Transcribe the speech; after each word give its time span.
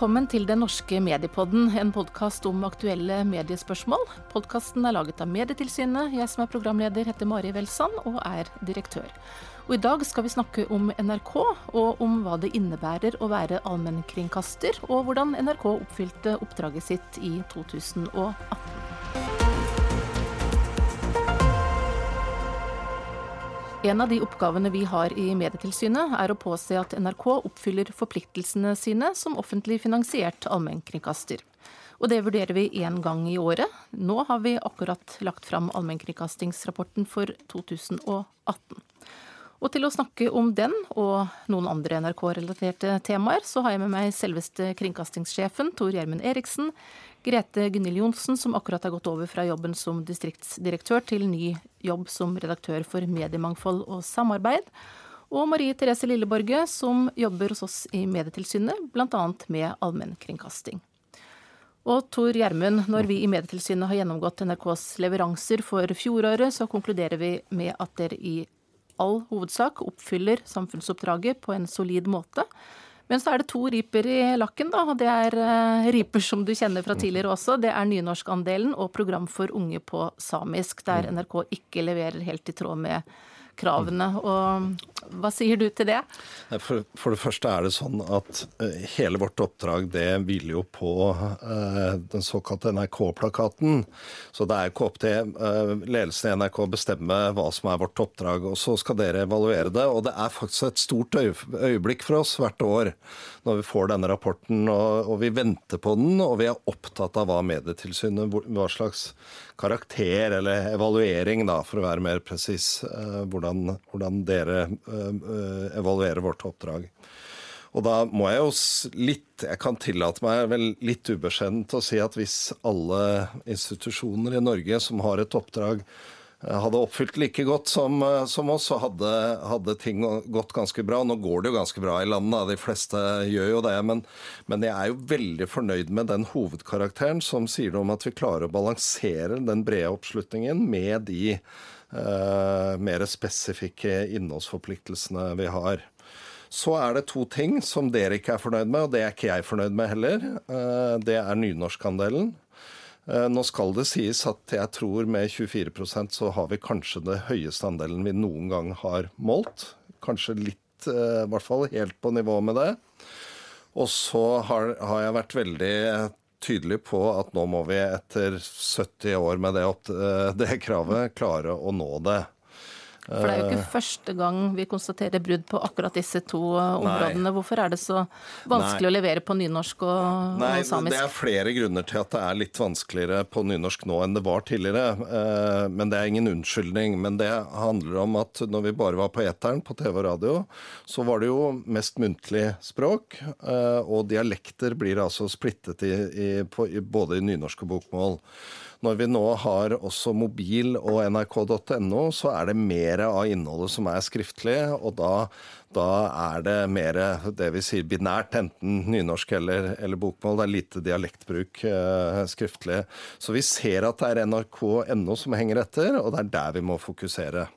Velkommen 0.00 0.24
til 0.32 0.46
Den 0.48 0.62
norske 0.64 0.96
mediepodden, 0.96 1.66
en 1.76 1.90
podkast 1.92 2.46
om 2.48 2.62
aktuelle 2.64 3.18
mediespørsmål. 3.28 4.06
Podkasten 4.32 4.88
er 4.88 4.94
laget 4.96 5.20
av 5.20 5.28
Medietilsynet. 5.28 6.14
Jeg 6.16 6.24
som 6.32 6.40
er 6.40 6.48
programleder 6.48 7.04
heter 7.04 7.28
Mari 7.28 7.50
Welsand 7.52 7.98
og 8.08 8.16
er 8.24 8.48
direktør. 8.64 9.12
Og 9.66 9.76
I 9.76 9.80
dag 9.84 10.00
skal 10.08 10.24
vi 10.24 10.32
snakke 10.32 10.64
om 10.72 10.88
NRK, 10.88 11.34
og 11.76 12.00
om 12.00 12.16
hva 12.24 12.40
det 12.40 12.54
innebærer 12.56 13.20
å 13.20 13.28
være 13.28 13.60
allmennkringkaster, 13.68 14.80
og 14.88 15.04
hvordan 15.10 15.36
NRK 15.36 15.68
oppfylte 15.74 16.38
oppdraget 16.40 16.88
sitt 16.88 17.20
i 17.20 17.36
2018. 17.52 19.49
En 23.82 24.00
av 24.00 24.08
de 24.08 24.20
oppgavene 24.20 24.68
vi 24.70 24.82
har 24.84 25.12
i 25.18 25.30
Medietilsynet, 25.32 26.12
er 26.20 26.28
å 26.28 26.36
påse 26.36 26.76
at 26.76 26.92
NRK 27.00 27.24
oppfyller 27.48 27.88
forpliktelsene 27.96 28.74
sine 28.76 29.08
som 29.16 29.38
offentlig 29.40 29.78
finansiert 29.80 30.44
allmennkringkaster. 30.52 31.40
Og 31.96 32.12
det 32.12 32.18
vurderer 32.26 32.52
vi 32.58 32.66
én 32.84 32.98
gang 33.00 33.24
i 33.28 33.38
året. 33.40 33.72
Nå 33.96 34.18
har 34.28 34.44
vi 34.44 34.58
akkurat 34.60 35.16
lagt 35.24 35.48
fram 35.48 35.72
allmennkringkastingsrapporten 35.72 37.08
for 37.08 37.32
2018. 37.48 38.84
Og 39.60 39.72
til 39.72 39.84
å 39.84 39.92
snakke 39.92 40.28
om 40.28 40.52
den 40.56 40.76
og 40.90 41.32
noen 41.52 41.68
andre 41.72 42.02
NRK-relaterte 42.04 42.98
temaer, 43.04 43.44
så 43.48 43.64
har 43.64 43.78
jeg 43.78 43.84
med 43.86 43.92
meg 43.96 44.12
selveste 44.16 44.74
kringkastingssjefen 44.76 45.72
Tor 45.76 45.96
Gjermund 45.96 46.24
Eriksen, 46.24 46.68
Grete 47.22 47.68
Gunhild 47.68 47.96
Johnsen, 47.96 48.36
som 48.36 48.54
akkurat 48.54 48.84
har 48.84 48.90
gått 48.90 49.06
over 49.06 49.26
fra 49.26 49.44
jobben 49.44 49.74
som 49.74 50.04
distriktsdirektør 50.04 51.02
til 51.04 51.26
ny 51.28 51.52
jobb 51.84 52.08
som 52.08 52.32
redaktør 52.40 52.84
for 52.88 53.04
mediemangfold 53.04 53.82
og 53.84 54.00
samarbeid. 54.06 54.64
Og 55.30 55.44
Marie 55.48 55.74
Therese 55.76 56.08
Lilleborge, 56.08 56.64
som 56.66 57.10
jobber 57.16 57.52
hos 57.52 57.62
oss 57.62 57.76
i 57.92 58.06
Medietilsynet, 58.08 58.88
bl.a. 58.94 59.24
med 59.52 59.74
allmennkringkasting. 59.84 60.80
Og 61.90 62.08
Tor 62.12 62.36
Gjermund, 62.36 62.86
når 62.88 63.08
vi 63.08 63.20
i 63.20 63.28
Medietilsynet 63.30 63.88
har 63.88 64.00
gjennomgått 64.00 64.40
NRKs 64.48 64.86
leveranser 65.04 65.62
for 65.64 65.92
fjoråret, 65.96 66.56
så 66.56 66.66
konkluderer 66.72 67.20
vi 67.20 67.34
med 67.56 67.76
at 67.76 67.94
dere 68.00 68.16
i 68.16 68.38
all 69.00 69.22
hovedsak 69.30 69.80
oppfyller 69.84 70.40
samfunnsoppdraget 70.48 71.40
på 71.44 71.52
en 71.52 71.68
solid 71.68 72.08
måte. 72.08 72.44
Men 73.10 73.18
så 73.18 73.32
er 73.32 73.42
det 73.42 73.48
to 73.50 73.64
riper 73.72 74.06
i 74.06 74.20
lakken, 74.38 74.70
da. 74.70 74.84
Og 74.86 74.98
det 75.00 75.08
er 75.10 75.34
uh, 75.34 75.88
riper 75.90 76.22
som 76.22 76.44
du 76.46 76.52
kjenner 76.54 76.84
fra 76.86 76.94
tidligere 76.98 77.32
også. 77.34 77.58
Det 77.58 77.72
er 77.72 77.88
nynorskandelen 77.90 78.76
og 78.78 78.92
program 78.94 79.26
for 79.30 79.50
unge 79.56 79.82
på 79.82 80.06
samisk, 80.20 80.84
der 80.86 81.08
mm. 81.08 81.18
NRK 81.18 81.36
ikke 81.58 81.84
leverer 81.88 82.22
helt 82.28 82.52
i 82.52 82.54
tråd 82.54 82.78
med 82.78 83.10
kravene. 83.58 84.12
Og 84.22 84.89
hva 85.20 85.30
sier 85.34 85.58
du 85.60 85.66
til 85.74 85.88
det? 85.90 85.98
For, 86.62 86.84
for, 86.98 87.14
det 87.14 87.20
første 87.20 87.50
er 87.50 87.66
det 87.66 87.72
sånn 87.74 88.00
at 88.04 88.44
uh, 88.62 88.76
hele 88.96 89.20
vårt 89.20 89.40
oppdrag 89.42 89.88
det 89.92 90.06
hviler 90.26 90.58
jo 90.58 90.62
på 90.64 90.92
uh, 91.12 91.96
den 92.12 92.24
såkalte 92.24 92.72
NRK-plakaten. 92.76 93.84
Så 94.32 94.46
det 94.48 94.56
er 94.56 94.70
ikke 94.72 94.86
opp 94.88 95.00
til 95.02 95.34
uh, 95.36 95.74
ledelsen 95.82 96.32
i 96.32 96.38
NRK 96.42 96.62
å 96.64 96.70
bestemme 96.72 97.20
hva 97.36 97.48
som 97.54 97.72
er 97.72 97.82
vårt 97.82 98.04
oppdrag, 98.06 98.46
og 98.52 98.56
så 98.60 98.76
skal 98.80 99.00
dere 99.00 99.26
evaluere 99.26 99.72
det. 99.74 99.86
Og 99.90 100.04
det 100.08 100.14
er 100.14 100.34
faktisk 100.34 100.70
et 100.70 100.84
stort 100.84 101.20
øyeblikk 101.20 102.06
for 102.06 102.22
oss 102.22 102.36
hvert 102.40 102.64
år 102.64 102.94
når 103.48 103.60
vi 103.60 103.66
får 103.66 103.92
denne 103.92 104.08
rapporten, 104.10 104.66
og, 104.68 105.10
og 105.10 105.20
vi 105.22 105.32
venter 105.34 105.80
på 105.80 105.96
den, 105.98 106.18
og 106.22 106.38
vi 106.42 106.50
er 106.50 106.58
opptatt 106.70 107.16
av 107.20 107.30
hva 107.30 107.40
Medietilsynet, 107.46 108.28
hva 108.52 108.66
slags 108.70 109.10
karakter 109.60 110.38
eller 110.38 110.70
evaluering, 110.74 111.46
da, 111.48 111.58
for 111.64 111.80
å 111.80 111.84
være 111.84 112.04
mer 112.04 112.20
presis, 112.24 112.78
hvordan 113.28 113.40
hvordan, 113.40 113.78
hvordan 113.90 114.24
dere 114.24 114.68
uh, 114.90 115.78
evaluerer 115.78 116.22
vårt 116.24 116.44
oppdrag. 116.48 116.88
Og 117.76 117.84
da 117.86 118.02
må 118.10 118.26
jeg 118.30 118.40
jo 118.40 118.52
litt 118.98 119.44
Jeg 119.46 119.62
kan 119.62 119.78
tillate 119.80 120.24
meg 120.26 120.48
vel 120.50 120.64
litt 120.84 121.06
ubeskjedent 121.06 121.76
å 121.78 121.82
si 121.84 122.00
at 122.02 122.16
hvis 122.18 122.52
alle 122.66 123.02
institusjoner 123.48 124.36
i 124.36 124.42
Norge 124.42 124.80
som 124.82 125.00
har 125.00 125.22
et 125.22 125.36
oppdrag, 125.38 125.80
eh, 126.42 126.58
hadde 126.60 126.82
oppfylt 126.82 127.16
like 127.22 127.46
godt 127.48 127.70
som, 127.72 128.02
som 128.28 128.52
oss, 128.52 128.66
så 128.68 128.76
hadde, 128.82 129.14
hadde, 129.48 129.76
ting 129.80 130.04
gått 130.04 130.52
ganske 130.52 130.84
bra. 130.84 131.00
Nå 131.06 131.16
går 131.24 131.40
det 131.40 131.52
jo 131.52 131.56
ganske 131.56 131.86
bra 131.86 131.96
i 132.02 132.10
landet, 132.10 132.50
de 132.52 132.58
fleste 132.60 133.00
gjør 133.30 133.54
jo 133.54 133.64
det. 133.64 133.74
Men, 133.88 134.04
men, 134.50 134.68
jeg 134.68 134.76
er 134.76 134.92
jo 134.92 135.00
veldig 135.14 135.50
fornøyd 135.54 135.96
med 135.96 136.12
den 136.12 136.28
hovedkarakteren 136.34 137.24
som 137.24 137.48
sier 137.48 137.72
noe 137.72 137.86
om 137.86 137.96
at 137.96 138.04
vi 138.04 138.12
klarer 138.12 138.50
å 138.50 138.54
balansere 138.60 139.40
den 139.40 139.64
brede 139.64 139.94
oppslutningen 139.94 140.66
med 140.68 141.08
de 141.08 141.38
Eh, 141.38 141.48
mer 141.90 143.02
spesifikke 143.10 144.04
innholdsforpliktelsene 144.14 145.24
vi 145.40 145.48
har. 145.50 145.82
Så 146.50 146.74
er 146.74 146.96
det 146.96 147.06
to 147.06 147.22
ting 147.30 147.60
som 147.62 147.92
dere 147.94 148.18
ikke 148.18 148.34
er 148.34 148.42
fornøyd 148.42 148.70
med, 148.70 148.88
og 148.88 148.94
det 148.94 149.04
er 149.04 149.12
ikke 149.14 149.28
jeg 149.28 149.46
fornøyd 149.46 149.76
med 149.78 149.92
heller. 149.92 150.24
Eh, 150.50 150.94
det 151.06 151.20
er 151.20 151.38
nynorskandelen. 151.38 152.32
Eh, 153.06 153.28
nå 153.30 153.44
skal 153.46 153.70
det 153.76 153.86
sies 153.86 154.24
at 154.26 154.56
jeg 154.56 154.72
tror 154.74 155.06
med 155.06 155.30
24% 155.30 156.10
så 156.18 156.32
har 156.34 156.50
vi 156.50 156.58
kanskje 156.58 157.04
det 157.06 157.20
høyeste 157.28 157.70
andelen 157.70 158.02
vi 158.06 158.16
noen 158.18 158.50
gang 158.50 158.74
har 158.82 159.12
målt. 159.14 159.76
Kanskje 160.02 160.40
litt, 160.40 160.58
i 160.90 161.28
hvert 161.30 161.44
fall 161.44 161.68
helt 161.70 161.94
på 162.02 162.10
nivå 162.16 162.40
med 162.42 162.58
det. 162.58 162.70
Og 163.78 163.86
så 163.92 164.40
har, 164.48 164.74
har 164.82 165.04
jeg 165.04 165.16
vært 165.20 165.36
veldig 165.38 165.74
tydelig 166.40 166.82
på 166.88 167.02
at 167.12 167.32
nå 167.36 167.44
må 167.50 167.62
vi 167.68 167.78
etter 167.82 168.38
70 168.40 169.16
år 169.16 169.40
med 169.42 169.56
det, 169.58 169.64
eh, 169.64 170.30
det 170.36 170.60
kravet 170.64 171.14
klare 171.18 171.54
å 171.54 171.72
nå 171.74 171.98
det. 172.06 172.22
For 173.10 173.26
det 173.26 173.32
er 173.32 173.40
jo 173.40 173.46
ikke 173.48 173.58
eh. 173.58 173.70
første 173.72 174.14
gang 174.14 174.36
vi 174.54 174.66
konstaterer 174.70 175.22
brudd 175.24 175.46
på 175.50 175.60
akkurat 175.66 175.96
disse 175.98 176.22
to 176.30 176.40
eh, 176.60 176.74
områdene. 176.78 177.24
Nei. 177.24 177.32
Hvorfor 177.34 177.62
er 177.64 177.72
det 177.72 177.80
så 177.82 178.04
vanskelig 178.50 178.86
Nei. 178.86 178.90
å 178.90 178.94
levere 178.94 179.24
på 179.26 179.36
nynorsk 179.40 179.82
og, 179.86 180.38
Nei, 180.42 180.52
og 180.62 180.68
samisk? 180.68 180.94
Det 180.94 181.02
er 181.02 181.12
flere 181.14 181.54
grunner 181.56 181.86
til 181.90 182.02
at 182.04 182.14
det 182.14 182.22
er 182.28 182.38
litt 182.38 182.62
vanskeligere 182.62 183.24
på 183.26 183.44
nynorsk 183.50 183.86
nå 183.90 183.98
enn 184.04 184.14
det 184.14 184.24
var 184.26 184.46
tidligere. 184.46 185.68
Men 185.74 185.90
det 185.90 185.98
er 185.98 186.12
ingen 186.12 186.30
unnskyldning. 186.30 186.96
Men 187.02 187.18
det 187.20 187.30
handler 187.30 188.00
om 188.04 188.18
at 188.22 188.44
når 188.46 188.68
vi 188.68 188.76
bare 188.84 189.00
var 189.00 189.12
på 189.14 189.24
eteren 189.26 189.62
på 189.64 189.74
TV 189.78 189.90
og 189.90 190.06
radio, 190.06 190.36
så 190.88 191.04
var 191.08 191.22
det 191.22 191.30
jo 191.32 191.50
mest 191.66 191.98
muntlig 192.02 192.46
språk. 192.64 193.18
Og 193.86 194.06
dialekter 194.10 194.78
blir 194.78 195.02
altså 195.02 195.28
splittet 195.30 195.82
i, 195.86 195.94
i, 195.94 196.32
på, 196.46 196.68
både 196.82 197.18
i 197.18 197.26
nynorsk 197.32 197.66
og 197.66 197.74
bokmål. 197.74 198.20
Når 198.80 198.96
vi 198.96 199.06
nå 199.10 199.22
har 199.42 199.74
også 199.76 200.14
mobil 200.16 200.78
og 200.78 201.02
nrk.no, 201.12 202.06
så 202.16 202.30
er 202.32 202.48
det 202.48 202.56
mer 202.56 203.02
av 203.04 203.28
innholdet 203.28 203.74
som 203.74 203.90
er 203.92 204.00
skriftlig, 204.04 204.56
og 204.72 204.94
da, 204.96 205.26
da 205.76 205.88
er 206.32 206.46
det 206.46 206.54
mer 206.72 207.00
det 207.36 207.50
vi 207.52 207.60
sier 207.64 207.84
binært, 207.84 208.38
enten 208.40 208.86
nynorsk 208.88 209.34
eller, 209.36 209.74
eller 209.76 210.00
bokmål. 210.00 210.40
Det 210.40 210.46
er 210.46 210.54
lite 210.54 210.84
dialektbruk 210.86 211.60
eh, 211.68 212.22
skriftlig. 212.32 212.80
Så 213.20 213.36
vi 213.36 213.44
ser 213.44 213.84
at 213.90 214.00
det 214.00 214.14
er 214.14 214.24
nrk.no 214.24 215.18
som 215.18 215.36
henger 215.36 215.60
etter, 215.66 216.00
og 216.00 216.14
det 216.14 216.24
er 216.24 216.32
der 216.38 216.56
vi 216.56 216.64
må 216.72 216.80
fokusere. 216.80 217.50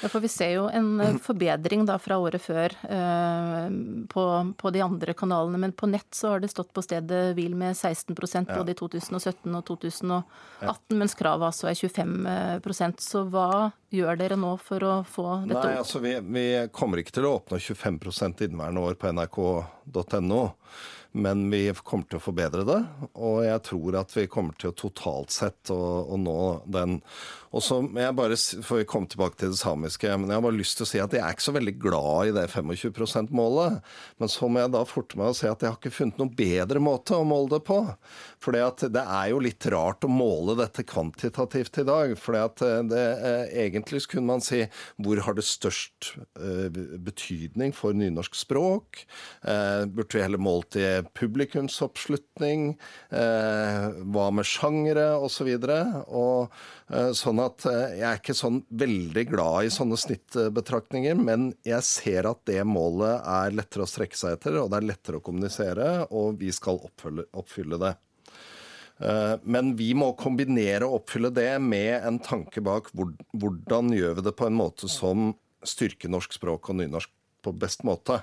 Ja, 0.00 0.08
for 0.08 0.20
Vi 0.20 0.28
ser 0.32 0.50
jo 0.54 0.66
en 0.72 1.00
eh, 1.00 1.16
forbedring 1.22 1.84
da 1.88 1.98
fra 2.00 2.18
året 2.20 2.42
før 2.42 2.74
eh, 2.88 3.66
på, 4.10 4.24
på, 4.56 4.72
de 4.74 4.82
andre 4.84 5.14
kanalene. 5.14 5.60
Men 5.60 5.74
på 5.76 5.88
nett 5.90 6.08
så 6.16 6.34
har 6.34 6.44
det 6.44 6.52
stått 6.52 6.72
på 6.76 6.84
stedet 6.84 7.34
hvil 7.36 7.56
med 7.58 7.76
16% 7.76 8.50
både 8.50 8.74
i 8.74 8.78
2017 8.78 9.58
og 9.58 9.64
2018, 9.68 10.22
ja. 10.64 10.76
mens 10.96 11.16
kravet 11.18 11.50
altså 11.50 11.70
er 11.70 11.78
25% 11.78 13.04
Så 13.04 13.24
hva 13.30 13.70
gjør 13.90 14.20
dere 14.20 14.38
nå 14.40 14.54
for 14.62 14.86
å 14.86 14.94
få 15.08 15.26
dette 15.44 15.58
opp? 15.58 15.68
Nei, 15.68 15.76
altså 15.82 16.02
vi, 16.02 16.14
vi 16.20 16.46
kommer 16.74 17.02
ikke 17.02 17.18
til 17.18 17.28
å 17.28 17.36
åpne 17.40 17.60
25% 17.60 18.46
inneværende 18.46 18.86
år 18.86 18.98
på 19.00 19.12
nrk.no 19.12 20.42
men 21.12 21.48
vi 21.50 21.64
kommer 21.84 22.06
til 22.06 22.20
å 22.20 22.22
forbedre 22.22 22.64
det. 22.68 22.78
Og 23.18 23.42
jeg 23.46 23.62
tror 23.66 24.00
at 24.02 24.14
vi 24.14 24.28
kommer 24.30 24.56
til 24.60 24.70
å 24.70 24.76
totalt 24.78 25.34
sett 25.34 25.72
å, 25.74 25.80
å 26.06 26.18
nå 26.20 26.40
den. 26.70 27.00
Og 27.50 27.64
så 27.66 27.80
jeg 27.82 28.14
bare, 28.14 28.36
For 28.62 28.78
vi 28.78 28.86
komme 28.86 29.10
tilbake 29.10 29.40
til 29.40 29.50
det 29.50 29.58
samiske, 29.58 30.10
men 30.14 30.30
jeg 30.30 30.38
har 30.38 30.44
bare 30.44 30.58
lyst 30.58 30.78
til 30.78 30.86
å 30.86 30.90
si 30.90 31.00
at 31.02 31.14
jeg 31.14 31.22
er 31.24 31.34
ikke 31.34 31.48
så 31.48 31.54
veldig 31.56 31.74
glad 31.82 32.30
i 32.30 32.34
det 32.36 32.46
25 32.52 32.94
%-målet. 32.94 33.80
Men 34.22 34.30
så 34.30 34.46
må 34.46 34.62
jeg 34.62 34.72
da 34.76 34.84
forte 34.86 35.18
meg 35.18 35.32
å 35.32 35.36
si 35.36 35.48
at 35.50 35.64
jeg 35.64 35.72
har 35.72 35.80
ikke 35.80 35.94
funnet 35.96 36.20
noen 36.20 36.34
bedre 36.38 36.82
måte 36.82 37.18
å 37.18 37.26
måle 37.26 37.56
det 37.56 37.62
på. 37.66 37.80
For 38.40 38.54
det 38.54 39.02
er 39.02 39.32
jo 39.32 39.42
litt 39.42 39.66
rart 39.72 40.06
å 40.06 40.12
måle 40.12 40.54
dette 40.60 40.86
kvantitativt 40.86 41.82
i 41.82 41.86
dag. 41.88 42.14
For 42.20 42.38
eh, 42.38 43.50
egentlig 43.66 44.04
kunne 44.10 44.30
man 44.30 44.44
si 44.44 44.62
hvor 45.02 45.18
har 45.26 45.34
det 45.36 45.46
størst 45.48 46.12
eh, 46.38 46.70
betydning 47.02 47.74
for 47.76 47.98
nynorsk 47.98 48.38
språk? 48.38 49.02
Eh, 49.42 49.84
burde 49.90 50.14
vi 50.14 50.22
heller 50.22 50.40
målt 50.40 50.78
i 50.78 50.99
publikumsoppslutning, 51.16 52.66
eh, 53.10 53.86
hva 54.12 54.26
med 54.34 54.48
sjangere 54.48 55.08
osv. 55.20 55.50
Og, 56.06 56.52
eh, 56.90 57.10
sånn 57.16 57.42
at 57.44 57.66
eh, 57.70 57.96
jeg 58.00 58.06
er 58.08 58.20
ikke 58.20 58.36
sånn 58.38 58.60
veldig 58.70 59.24
glad 59.30 59.66
i 59.66 59.72
sånne 59.74 59.98
snittbetraktninger, 60.00 61.18
men 61.18 61.50
jeg 61.66 61.86
ser 61.86 62.30
at 62.30 62.44
det 62.50 62.62
målet 62.68 63.20
er 63.24 63.56
lettere 63.56 63.86
å 63.86 63.90
strekke 63.90 64.18
seg 64.18 64.38
etter, 64.38 64.60
og 64.60 64.70
det 64.70 64.80
er 64.80 64.90
lettere 64.92 65.20
å 65.20 65.24
kommunisere, 65.24 65.90
og 66.10 66.40
vi 66.40 66.52
skal 66.54 66.80
oppfylle, 66.80 67.28
oppfylle 67.34 67.80
det. 67.80 67.94
Men 69.48 69.70
vi 69.78 69.94
må 69.96 70.10
kombinere 70.12 70.84
og 70.84 70.98
oppfylle 70.98 71.30
det 71.32 71.54
med 71.64 72.04
en 72.04 72.18
tanke 72.20 72.60
bak 72.60 72.90
hvordan 72.92 73.88
gjør 73.96 74.18
vi 74.18 74.24
det 74.26 74.34
på 74.36 74.44
en 74.44 74.58
måte 74.58 74.90
som 74.92 75.30
styrker 75.64 76.12
norsk 76.12 76.36
språk 76.36 76.68
og 76.68 76.76
nynorsk 76.82 77.08
på 77.40 77.54
best 77.56 77.84
måte. 77.88 78.20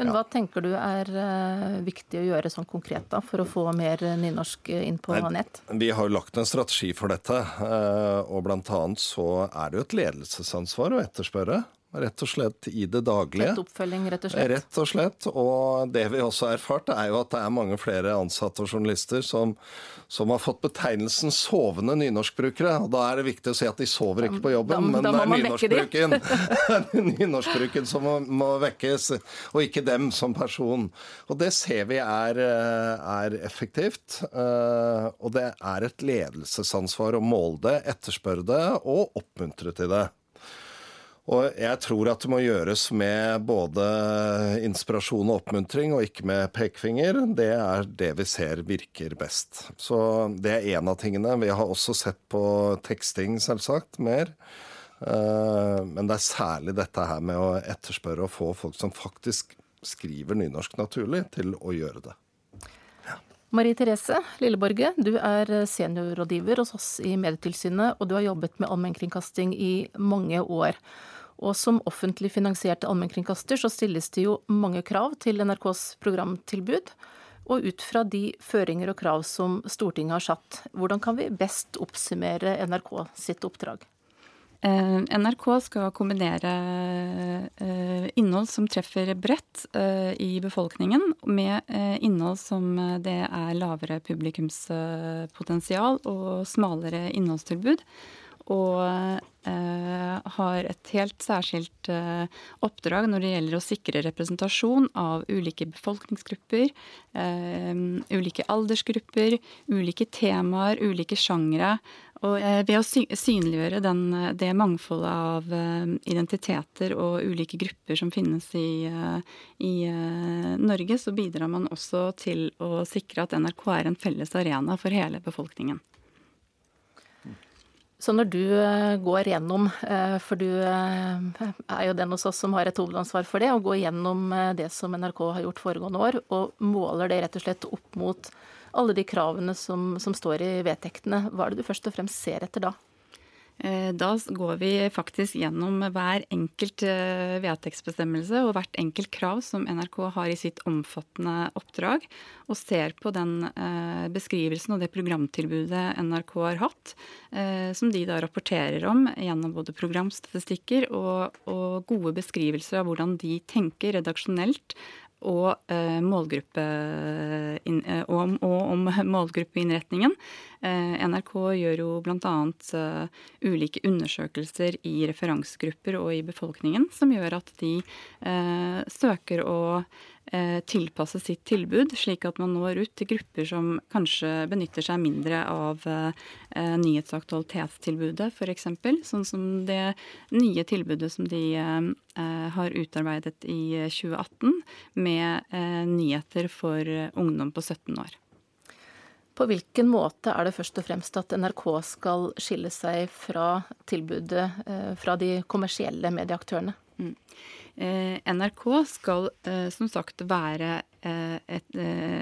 Men 0.00 0.10
hva 0.14 0.24
tenker 0.26 0.64
du 0.64 0.72
er 0.74 1.10
uh, 1.14 1.76
viktig 1.86 2.18
å 2.20 2.26
gjøre 2.32 2.50
sånn 2.50 2.66
konkret 2.70 3.06
da, 3.12 3.20
for 3.22 3.44
å 3.44 3.48
få 3.48 3.68
mer 3.76 4.02
nynorsk 4.18 4.72
inn 4.74 4.98
på 5.02 5.16
nett? 5.30 5.62
Vi 5.70 5.92
har 5.94 6.08
jo 6.08 6.16
lagt 6.16 6.38
en 6.40 6.48
strategi 6.48 6.92
for 6.96 7.12
dette, 7.12 7.38
og 8.26 8.44
bl.a. 8.46 8.82
så 8.98 9.28
er 9.46 9.70
det 9.70 9.78
jo 9.78 9.86
et 9.86 9.98
ledelsesansvar 10.00 10.96
å 10.96 11.02
etterspørre 11.04 11.62
Rett 11.94 12.22
og 12.26 12.28
slett 12.28 12.68
i 12.68 12.86
det 12.90 13.04
daglige. 13.06 13.52
Tett 13.52 13.60
oppfølging, 13.62 14.06
rett 14.10 14.24
og 14.26 14.32
slett? 14.32 14.48
Rett 14.50 14.78
og 14.82 14.88
slett. 14.90 15.26
Og 15.30 15.92
det 15.94 16.08
vi 16.10 16.22
også 16.24 16.48
har 16.48 16.56
erfart, 16.56 16.88
er 16.90 17.12
jo 17.12 17.20
at 17.20 17.30
det 17.30 17.42
er 17.44 17.52
mange 17.54 17.76
flere 17.78 18.16
ansatte 18.18 18.64
og 18.64 18.72
journalister 18.72 19.22
som, 19.22 19.52
som 20.10 20.32
har 20.34 20.42
fått 20.42 20.58
betegnelsen 20.64 21.30
sovende 21.34 21.94
nynorskbrukere. 22.00 22.72
Og 22.82 22.90
da 22.90 23.04
er 23.12 23.20
det 23.20 23.26
viktig 23.28 23.52
å 23.52 23.58
si 23.60 23.68
at 23.70 23.78
de 23.78 23.86
sover 23.86 24.26
ikke 24.26 24.42
på 24.48 24.54
jobben, 24.56 24.88
da, 24.90 24.96
men 24.96 25.06
da 25.06 25.12
det 25.14 25.22
er 25.22 25.30
nynorskbruken, 25.36 26.16
nynorskbruken 27.20 27.86
som 27.92 28.08
må, 28.08 28.16
må, 28.42 28.50
vekkes, 28.64 29.08
og 29.52 29.62
ikke 29.62 29.86
dem 29.86 30.10
som 30.14 30.34
person. 30.34 30.90
Og 31.30 31.38
det 31.44 31.52
ser 31.54 31.86
vi 31.92 32.02
er, 32.02 32.42
er 32.42 33.38
effektivt. 33.46 34.18
Eh, 34.32 35.08
og 35.14 35.30
det 35.38 35.46
er 35.54 35.86
et 35.86 36.08
ledelsesansvar 36.10 37.20
å 37.20 37.22
måle 37.22 37.62
det, 37.70 37.78
etterspørre 37.94 38.42
det 38.50 38.62
og 38.82 39.14
oppmuntre 39.22 39.70
til 39.78 39.94
det. 39.94 40.08
Og 41.24 41.56
jeg 41.56 41.80
tror 41.80 42.10
at 42.12 42.20
det 42.20 42.28
må 42.28 42.38
gjøres 42.42 42.82
med 42.92 43.46
både 43.48 43.84
inspirasjon 44.66 45.30
og 45.32 45.38
oppmuntring, 45.40 45.94
og 45.96 46.04
ikke 46.04 46.26
med 46.28 46.52
pekefinger. 46.52 47.22
Det 47.32 47.48
er 47.56 47.88
det 47.88 48.10
vi 48.18 48.26
ser 48.28 48.60
virker 48.68 49.16
best. 49.16 49.62
Så 49.80 49.96
det 50.36 50.58
er 50.58 50.68
én 50.76 50.90
av 50.90 50.98
tingene. 51.00 51.38
Vi 51.40 51.48
har 51.48 51.64
også 51.64 51.96
sett 51.96 52.20
på 52.28 52.42
teksting, 52.84 53.38
selvsagt, 53.40 53.96
mer. 54.04 54.34
Eh, 55.00 55.80
men 55.88 56.04
det 56.04 56.18
er 56.18 56.26
særlig 56.26 56.76
dette 56.76 57.06
her 57.08 57.24
med 57.24 57.40
å 57.40 57.54
etterspørre 57.62 58.28
og 58.28 58.34
få 58.34 58.50
folk 58.58 58.76
som 58.76 58.92
faktisk 58.92 59.56
skriver 59.84 60.36
nynorsk 60.36 60.76
naturlig, 60.76 61.24
til 61.32 61.56
å 61.56 61.72
gjøre 61.72 62.04
det. 62.04 62.18
Marie 63.54 63.76
Therese 63.78 64.18
Lilleborge, 64.42 64.90
du 64.98 65.14
er 65.14 65.50
seniorrådgiver 65.70 66.60
hos 66.60 66.74
oss 66.74 66.88
i 67.00 67.14
Medietilsynet, 67.16 67.96
og 67.96 68.10
du 68.10 68.16
har 68.18 68.24
jobbet 68.26 68.58
med 68.58 68.68
allmennkringkasting 68.68 69.54
i 69.56 69.74
mange 69.96 70.40
år. 70.42 70.76
Og 71.44 71.52
som 71.58 71.82
offentlig 71.88 72.32
finansiert 72.32 72.86
allmennkringkaster 72.88 73.60
så 73.60 73.68
stilles 73.72 74.08
det 74.16 74.24
jo 74.24 74.38
mange 74.48 74.80
krav 74.86 75.18
til 75.20 75.44
NRKs 75.44 75.84
programtilbud. 76.04 76.94
Og 77.52 77.66
ut 77.68 77.84
fra 77.84 78.06
de 78.08 78.30
føringer 78.40 78.94
og 78.94 79.00
krav 79.02 79.24
som 79.28 79.58
Stortinget 79.68 80.16
har 80.16 80.28
satt, 80.32 80.62
hvordan 80.72 81.02
kan 81.04 81.18
vi 81.18 81.28
best 81.28 81.76
oppsummere 81.76 82.56
NRK 82.64 82.94
sitt 83.20 83.44
oppdrag? 83.44 83.84
Eh, 84.64 85.18
NRK 85.18 85.60
skal 85.60 85.90
kombinere 85.92 86.52
eh, 87.60 88.06
innhold 88.16 88.48
som 88.48 88.64
treffer 88.64 89.12
bredt 89.12 89.66
eh, 89.76 90.16
i 90.16 90.40
befolkningen, 90.40 91.04
med 91.28 91.68
innhold 92.00 92.40
som 92.40 92.72
det 93.04 93.28
er 93.28 93.52
lavere 93.58 94.00
publikumspotensial 94.00 96.00
og 96.08 96.48
smalere 96.48 97.12
innholdstilbud 97.12 97.84
og 98.52 98.80
eh, 99.48 100.16
har 100.36 100.66
et 100.68 100.90
helt 100.92 101.24
særskilt 101.24 101.88
eh, 101.88 102.26
oppdrag 102.64 103.08
når 103.08 103.24
det 103.24 103.30
gjelder 103.32 103.56
å 103.56 103.64
sikre 103.64 104.02
representasjon 104.04 104.90
av 105.00 105.24
ulike 105.32 105.66
befolkningsgrupper, 105.72 106.68
eh, 107.16 107.70
ulike 108.12 108.44
aldersgrupper, 108.52 109.38
ulike 109.72 110.08
temaer, 110.12 110.82
ulike 110.82 111.16
sjangre. 111.16 111.78
Og 112.24 112.38
ved 112.40 112.78
å 112.78 112.84
synliggjøre 113.20 113.82
den, 113.84 114.06
det 114.40 114.48
mangfoldet 114.56 115.10
av 115.12 115.50
identiteter 116.08 116.94
og 116.96 117.18
ulike 117.20 117.58
grupper 117.60 117.98
som 118.00 118.08
finnes 118.14 118.46
i, 118.56 118.88
i 119.60 119.72
Norge, 120.56 120.96
så 121.02 121.12
bidrar 121.12 121.52
man 121.52 121.68
også 121.68 122.06
til 122.16 122.46
å 122.64 122.80
sikre 122.88 123.26
at 123.26 123.36
NRK 123.36 123.66
er 123.74 123.90
en 123.90 124.00
felles 124.06 124.32
arena 124.40 124.78
for 124.80 124.96
hele 124.96 125.20
befolkningen. 125.20 125.82
Så 128.04 128.12
når 128.12 128.26
du 128.28 128.42
eh, 128.52 128.94
går 129.00 129.30
gjennom, 129.32 129.70
eh, 129.88 130.16
for 130.20 130.36
du 130.36 130.48
eh, 130.60 131.52
er 131.72 131.84
jo 131.88 131.94
den 131.96 132.10
hos 132.12 132.26
oss 132.28 132.42
som 132.42 132.52
har 132.56 132.68
et 132.68 132.80
hovedansvar 132.80 133.24
for 133.28 133.40
det, 133.40 133.48
og 133.54 133.64
går 133.64 133.78
gjennom 133.80 134.34
det 134.58 134.68
som 134.74 134.92
NRK 134.92 135.22
har 135.38 135.44
gjort 135.46 135.62
foregående 135.62 136.02
år, 136.08 136.18
og 136.36 136.52
måler 136.60 137.08
det 137.08 137.22
rett 137.24 137.38
og 137.40 137.46
slett 137.46 137.64
opp 137.70 137.96
mot 138.00 138.28
alle 138.74 138.96
de 138.98 139.06
kravene 139.08 139.54
som, 139.56 139.94
som 140.02 140.16
står 140.16 140.44
i 140.44 140.52
vedtektene, 140.66 141.30
hva 141.32 141.46
er 141.46 141.54
det 141.54 141.62
du 141.62 141.68
først 141.70 141.88
og 141.88 141.96
fremst 141.96 142.20
ser 142.20 142.44
etter 142.44 142.66
da? 142.66 142.74
Eh, 143.62 143.92
da 143.94 144.10
går 144.18 144.56
vi 144.58 144.70
faktisk 144.90 145.36
gjennom 145.38 145.78
hver 145.94 146.24
enkelt 146.34 146.82
eh, 146.82 147.36
vedtektsbestemmelse 147.44 148.40
og 148.42 148.56
hvert 148.56 148.80
enkelt 148.82 149.12
krav 149.14 149.44
som 149.46 149.68
NRK 149.70 149.98
har 150.16 150.32
i 150.32 150.38
sitt 150.38 150.58
omfattende 150.66 151.52
oppdrag, 151.54 152.02
og 152.50 152.58
ser 152.58 152.96
på 152.98 153.12
den 153.14 153.46
eh, 153.52 154.08
beskrivelsen 154.14 154.74
og 154.74 154.82
det 154.82 154.90
programtilbudet 154.94 155.84
NRK 156.02 156.34
har 156.42 156.60
hatt, 156.64 156.96
som 157.74 157.90
de 157.90 158.04
da 158.06 158.20
rapporterer 158.22 158.84
om 158.86 159.08
gjennom 159.18 159.50
både 159.56 159.72
programstatistikker 159.74 160.86
og, 160.94 161.34
og 161.50 161.88
gode 161.90 162.12
beskrivelser 162.14 162.78
av 162.78 162.86
hvordan 162.86 163.16
de 163.18 163.40
tenker 163.50 163.96
redaksjonelt 163.96 164.76
og, 165.24 165.56
eh, 165.72 166.00
målgruppe, 166.04 166.64
eh, 167.64 168.02
og, 168.08 168.36
om 168.44 168.88
målgruppeinnretningen. 169.16 170.14
Eh, 170.64 170.94
NRK 171.08 171.34
gjør 171.58 171.82
jo 171.82 171.90
bl.a. 172.04 172.34
Ulike 173.44 173.82
undersøkelser 173.84 174.78
i 174.88 174.96
referansegrupper 175.10 175.98
og 176.00 176.12
i 176.14 176.22
befolkningen 176.26 176.88
som 176.94 177.12
gjør 177.12 177.40
at 177.40 177.52
de 177.60 177.76
søker 178.90 179.44
å 179.44 179.58
tilpasse 180.66 181.20
sitt 181.20 181.44
tilbud, 181.44 181.92
slik 181.98 182.24
at 182.26 182.38
man 182.42 182.54
når 182.56 182.80
ut 182.82 182.92
til 182.98 183.08
grupper 183.14 183.46
som 183.48 183.68
kanskje 183.92 184.46
benytter 184.50 184.84
seg 184.84 185.00
mindre 185.02 185.44
av 185.50 185.84
eh, 185.86 186.24
nyhets- 186.80 187.14
og 187.14 187.22
aktualitetstilbudet, 187.22 188.32
f.eks. 188.32 188.66
Sånn 189.06 189.26
som 189.28 189.44
det 189.68 189.94
nye 190.34 190.64
tilbudet 190.66 191.12
som 191.12 191.28
de 191.30 191.44
eh, 191.60 192.48
har 192.56 192.76
utarbeidet 192.80 193.46
i 193.46 193.86
2018, 193.88 194.60
med 194.94 195.56
nyheter 195.88 196.48
for 196.50 196.88
ungdom 197.18 197.50
på 197.54 197.62
17 197.62 197.98
år. 198.00 198.14
På 199.34 199.48
hvilken 199.50 199.88
måte 199.90 200.30
er 200.30 200.46
det 200.46 200.54
først 200.54 200.78
og 200.78 200.86
fremst 200.86 201.18
at 201.18 201.34
NRK 201.34 201.64
skal 201.86 202.28
skille 202.38 202.70
seg 202.70 203.10
fra 203.10 203.64
tilbudet 203.90 204.46
fra 205.02 205.16
de 205.18 205.40
kommersielle 205.50 206.12
medieaktørene? 206.14 206.76
Mm. 207.02 207.16
Eh, 207.74 208.20
NRK 208.30 208.64
skal 208.86 209.30
eh, 209.50 209.66
som 209.74 209.88
sagt 209.90 210.22
være 210.30 210.76
eh, 211.02 211.38
et, 211.50 211.78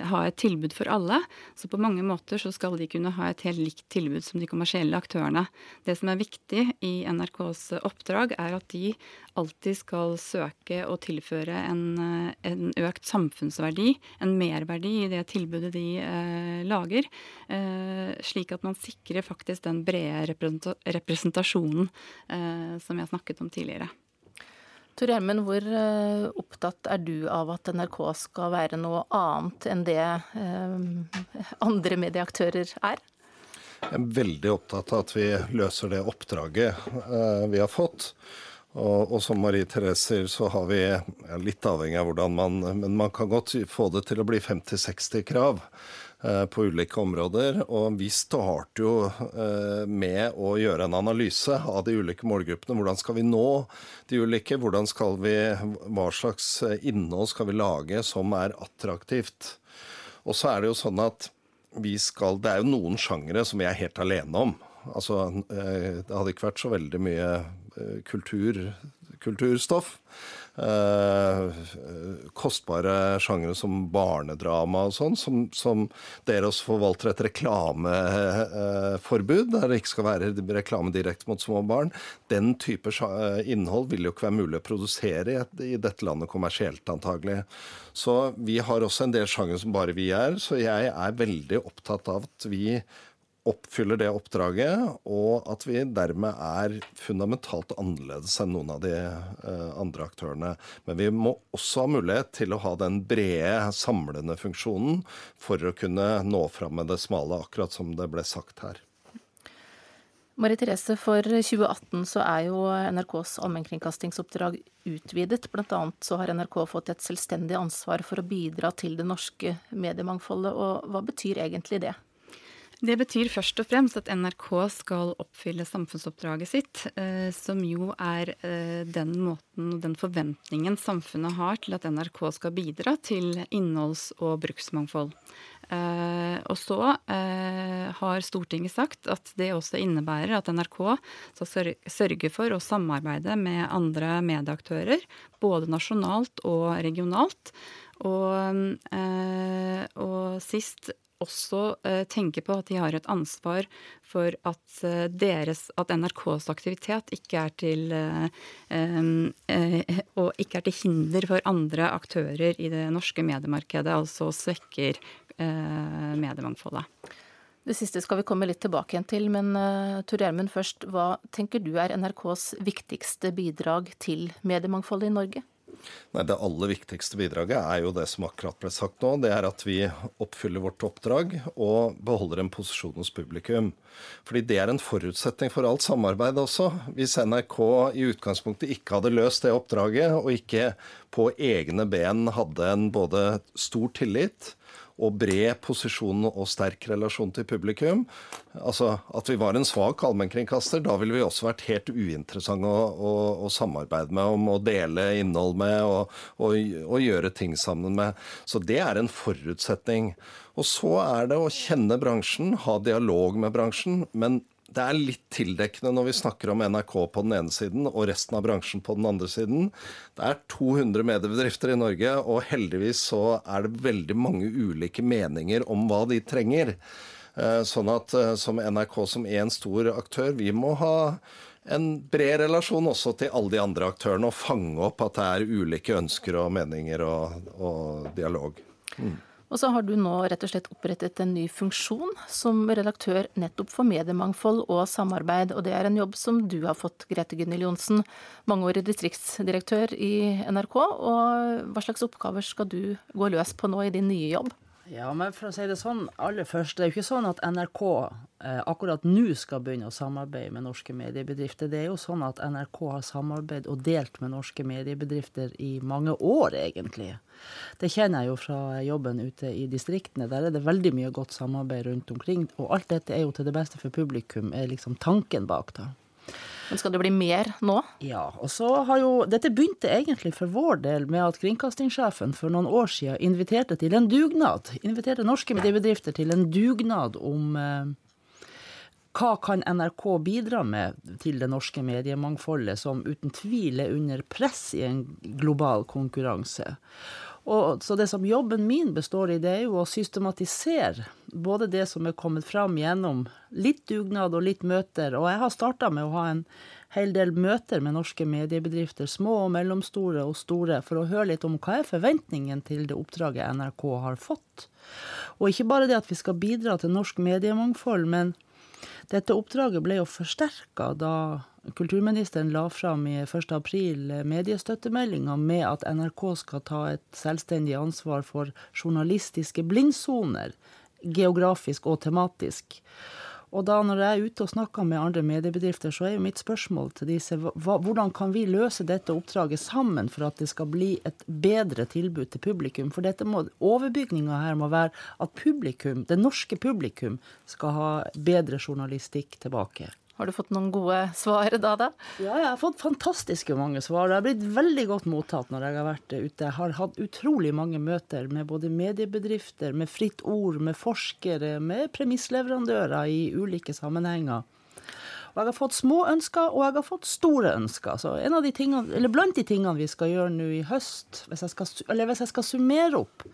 ha 0.09 0.23
et 0.25 0.39
tilbud 0.41 0.73
for 0.73 0.89
alle. 0.89 1.19
Så 1.59 1.69
på 1.69 1.81
mange 1.81 2.05
måter 2.07 2.41
så 2.41 2.53
skal 2.55 2.79
de 2.81 2.89
kunne 2.91 3.13
ha 3.19 3.29
et 3.31 3.45
helt 3.45 3.61
likt 3.61 3.85
tilbud 3.93 4.25
som 4.25 4.41
de 4.41 4.49
kommersielle 4.49 4.97
aktørene. 4.97 5.45
Det 5.85 5.99
som 5.99 6.09
er 6.09 6.21
viktig 6.23 6.65
i 6.81 6.95
NRKs 7.05 7.67
oppdrag, 7.83 8.33
er 8.41 8.57
at 8.57 8.69
de 8.73 8.95
alltid 9.39 9.77
skal 9.77 10.17
søke 10.21 10.83
å 10.89 10.97
tilføre 11.01 11.57
en, 11.69 11.85
en 12.33 12.73
økt 12.85 13.09
samfunnsverdi, 13.09 13.95
en 14.25 14.37
merverdi 14.41 14.95
i 15.05 15.11
det 15.13 15.25
tilbudet 15.33 15.73
de 15.77 15.87
eh, 16.01 16.61
lager. 16.69 17.09
Eh, 17.53 18.13
slik 18.25 18.57
at 18.57 18.65
man 18.65 18.77
sikrer 18.79 19.25
faktisk 19.27 19.67
den 19.69 19.83
brede 19.85 20.25
representasjonen 20.33 21.89
eh, 22.29 22.79
som 22.83 23.01
jeg 23.01 23.13
snakket 23.13 23.45
om 23.45 23.53
tidligere. 23.53 23.93
Tor 24.99 25.09
Gjermund, 25.09 25.45
hvor 25.47 25.65
eh, 25.65 26.27
opptatt 26.37 26.89
er 26.93 27.01
du 27.01 27.25
av 27.33 27.51
at 27.55 27.71
NRK 27.73 27.99
skal 28.19 28.53
være 28.53 28.79
noe 28.81 29.07
annet 29.17 29.67
enn 29.73 29.85
det 29.89 29.99
eh, 30.03 30.77
andre 31.65 31.99
medieaktører 32.03 32.75
er? 32.85 33.01
Jeg 33.83 33.99
er 33.99 34.09
veldig 34.21 34.53
opptatt 34.53 34.93
av 34.93 35.05
at 35.07 35.15
vi 35.17 35.27
løser 35.57 35.95
det 35.95 36.03
oppdraget 36.05 36.85
eh, 37.03 37.47
vi 37.51 37.63
har 37.63 37.73
fått. 37.73 38.13
Og, 38.73 39.11
og, 39.13 39.19
som 39.21 39.41
Marie 39.43 39.67
Therese 39.69 40.01
sier, 40.01 40.29
så 40.33 40.47
har 40.53 40.69
vi, 40.71 40.81
litt 41.45 41.67
avhengig 41.69 41.99
av 42.01 42.07
hvordan 42.09 42.37
man 42.39 42.55
Men 42.81 42.95
man 42.97 43.11
kan 43.13 43.29
godt 43.29 43.53
få 43.69 43.91
det 43.93 44.07
til 44.09 44.23
å 44.23 44.25
bli 44.29 44.41
50-60 44.41 45.27
krav. 45.29 45.61
Eh, 46.25 46.47
på 46.47 46.65
ulike 46.65 47.01
områder. 47.01 47.65
Og 47.67 47.97
vi 47.99 48.07
starter 48.15 48.85
jo 48.85 48.93
eh, 49.11 49.89
med 49.91 50.37
å 50.39 50.53
gjøre 50.61 50.87
en 50.87 50.95
analyse 50.95 51.57
av 51.67 51.83
de 51.89 51.97
ulike 51.99 52.29
målgruppene. 52.31 52.77
Hvordan 52.79 53.01
skal 53.01 53.17
vi 53.17 53.25
nå 53.27 53.47
de 54.07 54.21
ulike? 54.23 54.55
Skal 54.87 55.19
vi, 55.19 55.35
hva 55.91 56.07
slags 56.15 56.63
innhold 56.79 57.33
skal 57.33 57.51
vi 57.51 57.57
lage 57.59 58.05
som 58.07 58.31
er 58.39 58.55
attraktivt? 58.55 59.57
Og 60.23 60.39
så 60.39 60.53
er 60.53 60.63
det 60.63 60.71
jo 60.71 60.79
sånn 60.79 61.03
at 61.03 61.33
vi 61.83 61.97
skal 61.99 62.37
Det 62.39 62.51
er 62.51 62.61
jo 62.61 62.69
noen 62.69 62.99
sjangere 63.01 63.43
som 63.49 63.59
vi 63.59 63.67
er 63.67 63.81
helt 63.81 63.99
alene 63.99 64.47
om. 64.47 64.55
Altså, 64.95 65.25
eh, 65.51 66.05
det 66.07 66.13
hadde 66.13 66.37
ikke 66.37 66.53
vært 66.53 66.63
så 66.63 66.71
veldig 66.71 67.03
mye 67.03 67.29
kultur 68.07 68.59
kulturstoff. 69.25 69.97
Eh, 70.53 71.49
kostbare 72.37 73.17
sjangere 73.25 73.55
som 73.57 73.87
barnedrama 73.93 74.83
og 74.91 74.93
sånn, 74.93 75.15
som, 75.17 75.49
som, 75.57 75.87
dere 76.29 76.51
også 76.51 76.67
forvalter 76.67 77.09
et 77.09 77.23
reklameforbud, 77.25 79.49
der 79.55 79.65
det 79.71 79.79
ikke 79.81 79.93
skal 79.95 80.07
være 80.11 80.29
reklame 80.59 80.93
direkte 80.93 81.25
mot 81.31 81.41
små 81.41 81.63
barn. 81.65 81.89
Den 82.29 82.53
type 82.61 82.93
innhold 83.49 83.89
vil 83.95 84.05
jo 84.05 84.13
ikke 84.13 84.29
være 84.29 84.41
mulig 84.43 84.61
å 84.61 84.67
produsere 84.67 85.47
i 85.65 85.81
dette 85.81 86.05
landet 86.05 86.29
kommersielt, 86.33 86.85
antagelig. 86.85 87.49
Så 87.97 88.37
vi 88.37 88.61
har 88.61 88.85
også 88.85 89.05
en 89.07 89.15
del 89.17 89.27
sjangere 89.29 89.59
som 89.63 89.73
bare 89.73 89.97
vi 89.97 90.13
er. 90.13 90.37
Så 90.37 90.57
jeg 90.61 90.93
er 90.93 91.17
veldig 91.17 91.65
opptatt 91.65 92.09
av 92.13 92.29
at 92.29 92.45
vi 92.53 92.77
oppfyller 93.49 93.99
det 93.99 94.11
oppdraget, 94.13 95.01
og 95.03 95.49
at 95.51 95.67
vi 95.67 95.83
dermed 95.83 96.39
er 96.39 96.77
fundamentalt 96.99 97.75
annerledes 97.81 98.37
enn 98.43 98.53
noen 98.55 98.71
av 98.77 98.83
de 98.85 98.93
uh, 98.95 99.73
andre 99.83 100.07
aktørene. 100.07 100.53
Men 100.87 101.01
vi 101.01 101.11
må 101.15 101.35
også 101.57 101.87
ha 101.87 101.93
mulighet 101.97 102.33
til 102.39 102.55
å 102.55 102.61
ha 102.63 102.77
den 102.79 103.01
brede, 103.09 103.73
samlende 103.75 104.39
funksjonen 104.39 105.03
for 105.41 105.63
å 105.65 105.75
kunne 105.75 106.09
nå 106.29 106.47
fram 106.55 106.79
med 106.79 106.93
det 106.93 107.01
smale, 107.03 107.43
akkurat 107.43 107.75
som 107.75 107.97
det 107.99 108.09
ble 108.13 108.25
sagt 108.27 108.63
her. 108.63 108.79
Marie 110.43 110.57
Therese, 110.57 110.95
for 110.97 111.21
2018 111.23 112.07
så 112.09 112.23
er 112.25 112.47
jo 112.47 112.63
NRKs 112.95 113.37
allmennkringkastingsoppdrag 113.45 114.57
utvidet. 114.89 115.45
Blant 115.53 115.75
annet 115.77 116.07
så 116.07 116.17
har 116.19 116.33
NRK 116.33 116.57
fått 116.71 116.89
et 116.95 117.05
selvstendig 117.05 117.59
ansvar 117.59 118.03
for 118.07 118.23
å 118.23 118.27
bidra 118.27 118.73
til 118.73 118.97
det 118.99 119.07
norske 119.07 119.59
mediemangfoldet. 119.71 120.57
Og 120.57 120.89
hva 120.89 121.05
betyr 121.05 121.43
egentlig 121.45 121.83
det? 121.85 121.93
Det 122.83 122.97
betyr 122.99 123.29
først 123.31 123.61
og 123.63 123.69
fremst 123.71 123.99
at 124.01 124.09
NRK 124.11 124.47
skal 124.75 125.13
oppfylle 125.23 125.63
samfunnsoppdraget 125.63 126.51
sitt, 126.51 126.81
eh, 126.99 127.29
som 127.31 127.61
jo 127.63 127.93
er 127.95 128.33
eh, 128.43 128.83
den 128.83 129.13
måten 129.23 129.77
og 129.77 129.85
den 129.85 129.95
forventningen 129.95 130.75
samfunnet 130.83 131.37
har 131.37 131.61
til 131.63 131.77
at 131.77 131.87
NRK 131.87 132.19
skal 132.35 132.55
bidra 132.57 132.97
til 132.99 133.37
innholds- 133.55 134.09
og 134.19 134.41
bruksmangfold. 134.43 135.13
Eh, 135.71 136.41
og 136.43 136.59
så 136.59 136.81
har 137.07 138.25
Stortinget 138.27 138.75
sagt 138.75 139.07
at 139.07 139.31
det 139.39 139.53
også 139.55 139.79
innebærer 139.79 140.35
at 140.41 140.51
NRK 140.51 140.81
skal 141.39 141.77
sørge 141.87 142.33
for 142.35 142.51
å 142.51 142.59
samarbeide 142.61 143.37
med 143.39 143.63
andre 143.71 144.17
medieaktører, 144.27 145.07
både 145.39 145.71
nasjonalt 145.71 146.43
og 146.43 146.83
regionalt. 146.83 147.55
Og, 148.03 148.75
og 150.03 150.43
sist 150.43 150.91
også 151.23 151.63
eh, 151.87 152.03
tenke 152.11 152.43
på 152.45 152.57
at 152.59 152.69
de 152.71 152.79
har 152.81 152.95
et 152.97 153.09
ansvar 153.11 153.69
for 154.07 154.35
at, 154.49 154.77
eh, 154.87 155.07
deres, 155.09 155.65
at 155.79 155.93
NRKs 155.95 156.51
aktivitet 156.53 157.13
ikke 157.15 157.47
er, 157.47 157.55
til, 157.63 157.93
eh, 157.93 158.29
ikke 160.43 160.61
er 160.61 160.67
til 160.69 160.79
hinder 160.83 161.27
for 161.31 161.49
andre 161.49 161.91
aktører 161.93 162.59
i 162.59 162.71
det 162.73 162.87
norske 162.95 163.25
mediemarkedet, 163.27 163.93
altså 163.93 164.31
svekker 164.35 165.01
mediemangfoldet. 165.43 166.85
Det 167.67 167.75
siste 167.75 168.03
skal 168.05 168.21
vi 168.21 168.27
komme 168.27 168.47
litt 168.47 168.61
tilbake 168.63 168.95
igjen 168.95 169.07
til, 169.09 169.29
men 169.33 169.55
Tor 170.07 170.21
Gjermund 170.21 170.51
først. 170.53 170.85
Hva 170.93 171.17
tenker 171.35 171.63
du 171.63 171.73
er 171.81 171.95
NRKs 171.97 172.61
viktigste 172.63 173.33
bidrag 173.35 173.89
til 174.03 174.29
mediemangfoldet 174.47 175.09
i 175.09 175.15
Norge? 175.15 175.43
Nei, 176.13 176.25
Det 176.29 176.37
aller 176.37 176.73
viktigste 176.75 177.19
bidraget 177.21 177.59
er 177.59 177.83
jo 177.85 177.93
det 177.97 178.05
som 178.11 178.27
akkurat 178.29 178.59
ble 178.61 178.71
sagt 178.73 179.03
nå. 179.05 179.15
Det 179.23 179.33
er 179.33 179.47
at 179.49 179.65
vi 179.67 179.79
oppfyller 180.23 180.63
vårt 180.65 180.85
oppdrag 180.87 181.39
og 181.55 181.99
beholder 182.05 182.43
en 182.43 182.53
posisjon 182.53 182.97
hos 183.01 183.13
publikum. 183.15 183.73
Fordi 184.29 184.45
det 184.49 184.59
er 184.63 184.73
en 184.73 184.83
forutsetning 184.83 185.53
for 185.53 185.69
alt 185.69 185.85
samarbeid 185.85 186.41
også. 186.43 186.71
Hvis 186.97 187.19
NRK 187.19 187.59
i 187.97 188.09
utgangspunktet 188.13 188.75
ikke 188.77 188.99
hadde 188.99 189.15
løst 189.15 189.47
det 189.47 189.55
oppdraget, 189.57 190.17
og 190.17 190.33
ikke 190.33 190.73
på 191.13 191.31
egne 191.37 191.87
ben 191.89 192.27
hadde 192.33 192.73
en 192.73 192.91
både 192.95 193.41
stor 193.59 193.93
tillit 193.97 194.55
og 195.01 195.17
bred 195.21 195.61
posisjon 195.65 196.27
og 196.29 196.45
sterk 196.51 196.89
relasjon 196.91 197.33
til 197.35 197.47
publikum. 197.49 198.05
Altså 198.59 198.99
At 199.17 199.31
vi 199.31 199.39
var 199.41 199.57
en 199.57 199.67
svak 199.67 200.05
allmennkringkaster, 200.05 200.83
da 200.85 200.99
ville 201.01 201.17
vi 201.17 201.25
også 201.25 201.49
vært 201.49 201.65
helt 201.71 201.93
uinteressante 201.93 202.69
å, 202.69 202.85
å, 202.93 203.15
å, 203.47 203.51
samarbeide 203.53 204.15
med 204.15 204.37
om, 204.37 204.49
å 204.53 204.61
dele 204.63 205.09
innhold 205.23 205.57
med 205.61 205.79
og, 205.87 206.13
og, 206.39 206.57
og 206.85 207.05
gjøre 207.05 207.33
ting 207.35 207.57
sammen 207.57 207.97
med. 207.99 208.19
Så 208.45 208.61
det 208.63 208.81
er 208.85 209.01
en 209.01 209.11
forutsetning. 209.11 210.13
Og 210.59 210.69
så 210.69 210.97
er 211.01 211.31
det 211.31 211.41
å 211.41 211.53
kjenne 211.53 211.97
bransjen, 212.01 212.57
ha 212.67 212.77
dialog 212.85 213.39
med 213.41 213.55
bransjen. 213.55 214.03
Men 214.13 214.43
det 214.73 214.85
er 214.85 214.99
litt 214.99 215.23
tildekkende 215.33 215.93
når 215.97 216.09
vi 216.09 216.15
snakker 216.17 216.53
om 216.53 216.63
NRK 216.65 216.95
på 217.15 217.25
den 217.27 217.37
ene 217.37 217.55
siden 217.55 217.89
og 217.91 218.07
resten 218.11 218.39
av 218.39 218.45
bransjen 218.47 218.83
på 218.85 218.97
den 218.99 219.09
andre 219.09 219.29
siden. 219.31 219.71
Det 220.17 220.27
er 220.29 220.41
200 220.53 221.07
mediebedrifter 221.09 221.75
i 221.75 221.79
Norge, 221.79 222.17
og 222.21 222.45
heldigvis 222.49 223.03
så 223.13 223.23
er 223.43 223.67
det 223.67 223.83
veldig 223.85 224.19
mange 224.19 224.49
ulike 224.49 225.05
meninger 225.05 225.67
om 225.71 225.87
hva 225.91 226.05
de 226.11 226.21
trenger. 226.25 226.77
Eh, 227.35 227.63
sånn 227.69 227.89
at 227.93 228.13
eh, 228.17 228.35
som 228.41 228.61
NRK 228.61 228.99
som 229.09 229.27
én 229.29 229.53
stor 229.53 229.93
aktør, 229.95 230.33
vi 230.37 230.53
må 230.57 230.75
ha 230.81 230.97
en 231.73 231.87
bred 232.11 232.41
relasjon 232.43 232.91
også 232.91 233.15
til 233.21 233.33
alle 233.33 233.55
de 233.55 233.61
andre 233.63 233.93
aktørene, 233.93 234.29
og 234.29 234.37
fange 234.37 234.83
opp 234.83 235.05
at 235.05 235.19
det 235.19 235.29
er 235.29 235.61
ulike 235.63 235.97
ønsker 235.97 236.41
og 236.43 236.53
meninger 236.57 237.05
og, 237.07 237.53
og 237.57 238.09
dialog. 238.17 238.59
Mm. 238.99 239.15
Og 239.53 239.61
så 239.61 239.69
har 239.69 239.85
du 239.85 239.93
nå 240.01 240.15
rett 240.33 240.45
og 240.47 240.49
slett 240.49 240.71
opprettet 240.73 241.21
en 241.21 241.35
ny 241.37 241.45
funksjon 241.53 242.15
som 242.31 242.65
redaktør 242.73 243.29
nettopp 243.37 243.69
for 243.69 243.85
mediemangfold 243.85 244.63
og 244.65 244.87
samarbeid, 244.89 245.53
og 245.53 245.67
det 245.67 245.75
er 245.77 245.91
en 245.91 245.99
jobb 246.01 246.17
som 246.17 246.39
du 246.49 246.63
har 246.65 246.79
fått, 246.79 247.05
Grete 247.11 247.37
Gunhild 247.37 247.67
Johnsen, 247.67 248.01
mangeårig 248.49 248.87
distriktsdirektør 248.87 249.93
i 249.93 250.41
NRK. 250.49 250.79
Og 250.81 251.69
hva 251.69 251.85
slags 251.85 252.05
oppgaver 252.07 252.49
skal 252.49 252.71
du 252.73 252.97
gå 253.13 253.33
løs 253.35 253.53
på 253.53 253.69
nå 253.69 253.85
i 253.85 253.93
din 253.93 254.09
nye 254.09 254.33
jobb? 254.33 254.55
Ja, 254.91 255.13
men 255.15 255.31
for 255.31 255.49
å 255.49 255.55
si 255.55 255.63
det 255.71 255.77
sånn, 255.79 256.09
aller 256.19 256.47
først, 256.49 256.75
det 256.77 256.83
er 256.83 256.89
jo 256.91 256.97
ikke 256.97 257.07
sånn 257.07 257.27
at 257.29 257.39
NRK 257.47 257.83
eh, 258.43 258.59
akkurat 258.67 259.05
nå 259.07 259.37
skal 259.39 259.63
begynne 259.63 259.87
å 259.87 259.95
samarbeide 259.95 260.51
med 260.57 260.67
norske 260.67 260.95
mediebedrifter. 260.97 261.71
Det 261.71 261.85
er 261.85 261.87
jo 261.93 261.99
sånn 262.01 262.25
at 262.27 262.43
NRK 262.43 262.81
har 262.97 263.05
samarbeidet 263.07 263.71
og 263.71 263.85
delt 263.87 264.19
med 264.25 264.35
norske 264.35 264.67
mediebedrifter 264.67 265.55
i 265.63 265.77
mange 265.87 266.17
år, 266.19 266.59
egentlig. 266.65 267.13
Det 267.79 267.93
kjenner 267.95 268.25
jeg 268.25 268.33
jo 268.33 268.37
fra 268.43 268.61
jobben 268.83 269.23
ute 269.23 269.55
i 269.55 269.69
distriktene. 269.71 270.27
Der 270.31 270.49
er 270.49 270.55
det 270.55 270.67
veldig 270.67 270.95
mye 270.99 271.15
godt 271.15 271.39
samarbeid 271.39 271.87
rundt 271.87 272.11
omkring. 272.15 272.49
Og 272.59 272.75
alt 272.75 272.91
dette 272.91 273.15
er 273.15 273.23
jo 273.23 273.31
til 273.37 273.47
det 273.47 273.55
beste 273.55 273.79
for 273.79 273.95
publikum, 273.95 274.51
er 274.51 274.71
liksom 274.71 274.99
tanken 274.99 275.47
bak 275.51 275.77
det. 275.79 275.87
Men 276.73 276.81
skal 276.81 276.95
det 276.95 277.03
bli 277.03 277.11
mer 277.13 277.51
nå? 277.61 277.75
Ja. 278.01 278.31
og 278.41 278.49
så 278.49 278.69
har 278.89 279.03
jo, 279.03 279.11
Dette 279.29 279.51
begynte 279.53 279.91
egentlig 279.93 280.31
for 280.33 280.49
vår 280.49 280.79
del 280.87 281.05
med 281.13 281.21
at 281.21 281.37
kringkastingssjefen 281.43 282.33
for 282.33 282.55
noen 282.55 282.65
år 282.65 282.89
siden 282.89 283.19
inviterte 283.21 283.77
til 283.77 283.93
en 283.93 284.07
dugnad. 284.09 284.71
Inviterte 284.81 285.27
norske 285.29 285.53
mediebedrifter 285.59 286.17
til 286.17 286.33
en 286.33 286.47
dugnad 286.49 287.19
om 287.21 287.59
eh, 287.61 287.93
hva 289.13 289.35
kan 289.45 289.61
NRK 289.69 290.07
bidra 290.25 290.63
med 290.65 290.97
til 291.21 291.45
det 291.45 291.51
norske 291.53 291.85
mediemangfoldet, 291.85 292.81
som 292.81 293.05
uten 293.05 293.37
tvil 293.37 293.85
er 293.85 293.93
under 293.93 294.25
press 294.25 294.71
i 294.73 294.87
en 294.89 295.05
global 295.21 295.85
konkurranse. 295.85 296.79
Og, 297.45 297.83
så 297.83 297.97
det 297.99 298.07
som 298.07 298.27
jobben 298.27 298.67
min 298.69 298.93
består 298.95 299.33
i, 299.35 299.41
det 299.43 299.51
er 299.51 299.63
jo 299.65 299.81
å 299.81 299.89
systematisere 299.89 301.09
både 301.33 301.67
det 301.73 301.89
som 301.91 302.07
er 302.07 302.15
kommet 302.15 302.47
fram 302.47 302.77
gjennom 302.79 303.25
litt 303.51 303.83
dugnad 303.91 304.37
og 304.37 304.45
litt 304.47 304.63
møter. 304.63 305.17
Og 305.19 305.27
jeg 305.27 305.41
har 305.41 305.51
starta 305.51 305.91
med 305.91 306.07
å 306.07 306.15
ha 306.15 306.27
en 306.31 306.45
hel 306.95 307.15
del 307.17 307.33
møter 307.35 307.83
med 307.83 307.97
norske 307.97 308.27
mediebedrifter, 308.29 309.09
små 309.11 309.41
og 309.47 309.53
mellomstore 309.57 310.23
og 310.29 310.37
store, 310.39 310.83
for 310.87 311.01
å 311.01 311.07
høre 311.11 311.33
litt 311.33 311.47
om 311.49 311.59
hva 311.59 311.81
er 311.81 311.89
forventningen 311.89 312.63
til 312.69 312.87
det 312.87 312.95
oppdraget 312.99 313.57
NRK 313.59 313.87
har 314.07 314.21
fått. 314.21 314.69
Og 315.41 315.51
ikke 315.51 315.71
bare 315.73 315.89
det 315.91 315.99
at 315.99 316.11
vi 316.11 316.19
skal 316.21 316.39
bidra 316.39 316.77
til 316.79 316.93
norsk 316.95 317.19
mediemangfold, 317.19 318.07
men 318.07 318.37
dette 319.11 319.35
oppdraget 319.35 319.83
ble 319.83 319.99
jo 319.99 320.07
forsterka 320.09 320.93
da 321.01 321.15
kulturministeren 321.71 322.51
la 322.51 322.69
fram 322.71 323.07
i 323.07 323.17
1.4 323.23 324.25
mediestøttemeldinga 324.25 325.37
med 325.37 325.65
at 325.69 325.85
NRK 325.95 326.25
skal 326.43 326.65
ta 326.67 326.83
et 326.97 327.05
selvstendig 327.17 327.77
ansvar 327.79 328.27
for 328.27 328.51
journalistiske 328.75 329.63
blindsoner, 329.63 330.57
geografisk 331.03 331.87
og 331.87 332.01
tematisk. 332.03 332.83
Og 333.53 333.67
da 333.69 333.77
når 333.85 334.01
jeg 334.01 334.17
er 334.17 334.27
ute 334.27 334.45
og 334.47 334.51
snakker 334.55 334.87
med 334.89 334.99
andre 334.99 335.23
mediebedrifter, 335.29 335.93
så 335.93 336.07
er 336.09 336.15
jo 336.15 336.23
mitt 336.25 336.41
spørsmål 336.41 336.89
til 336.97 337.11
disse 337.13 337.37
hva, 337.37 337.77
hvordan 337.85 338.09
kan 338.17 338.33
vi 338.33 338.47
løse 338.49 338.87
dette 338.89 339.13
oppdraget 339.13 339.61
sammen 339.61 340.09
for 340.13 340.25
at 340.31 340.41
det 340.41 340.49
skal 340.49 340.71
bli 340.73 340.95
et 341.05 341.27
bedre 341.29 341.85
tilbud 341.85 342.33
til 342.33 342.41
publikum? 342.49 342.89
For 342.95 343.05
dette 343.05 343.29
må, 343.29 343.45
overbygninga 343.61 344.41
her 344.47 344.57
må 344.57 344.73
være 344.73 344.95
at 345.21 345.37
publikum, 345.37 346.07
det 346.09 346.17
norske 346.19 346.57
publikum 346.57 347.21
skal 347.45 347.77
ha 347.77 347.91
bedre 348.17 348.57
journalistikk 348.57 349.37
tilbake. 349.45 349.93
Har 350.21 350.29
du 350.29 350.33
fått 350.37 350.51
noen 350.53 350.69
gode 350.75 350.99
svar 351.17 351.55
da, 351.57 351.73
da? 351.81 351.89
Ja, 352.21 352.35
jeg 352.37 352.49
har 352.51 352.59
fått 352.61 352.83
fantastiske 352.83 353.57
mange 353.57 353.81
svar. 353.85 354.11
Det 354.11 354.19
har 354.19 354.27
blitt 354.27 354.45
veldig 354.55 354.85
godt 354.91 355.07
mottatt 355.09 355.53
når 355.53 355.65
jeg 355.65 355.79
har 355.79 355.89
vært 355.89 356.13
ute. 356.13 356.45
Jeg 356.45 356.57
har 356.59 356.75
hatt 356.77 357.01
utrolig 357.01 357.55
mange 357.57 357.81
møter 357.81 358.29
med 358.29 358.47
både 358.51 358.71
mediebedrifter, 358.73 359.73
med 359.73 359.89
Fritt 359.91 360.21
Ord, 360.29 360.61
med 360.61 360.77
forskere, 360.77 361.57
med 361.65 361.95
premissleverandører 361.97 363.09
i 363.09 363.23
ulike 363.33 363.73
sammenhenger. 363.77 364.45
Og 365.33 365.41
jeg 365.41 365.49
har 365.49 365.57
fått 365.57 365.75
små 365.79 366.03
ønsker, 366.11 366.53
og 366.53 366.67
jeg 366.67 366.77
har 366.77 366.85
fått 366.85 367.09
store 367.09 367.55
ønsker. 367.57 367.97
Så 367.97 368.19
en 368.21 368.37
av 368.37 368.45
de 368.45 368.53
tingene, 368.53 368.93
eller 368.93 369.13
blant 369.13 369.39
de 369.39 369.47
tingene 369.49 369.79
vi 369.81 369.89
skal 369.89 370.13
gjøre 370.13 370.33
nå 370.35 370.49
i 370.59 370.65
høst, 370.69 371.25
hvis 371.33 371.47
jeg 371.47 371.55
skal, 371.55 371.71
eller 371.89 372.11
hvis 372.11 372.21
jeg 372.27 372.35
skal 372.35 372.45
summere 372.45 373.01
opp 373.01 373.25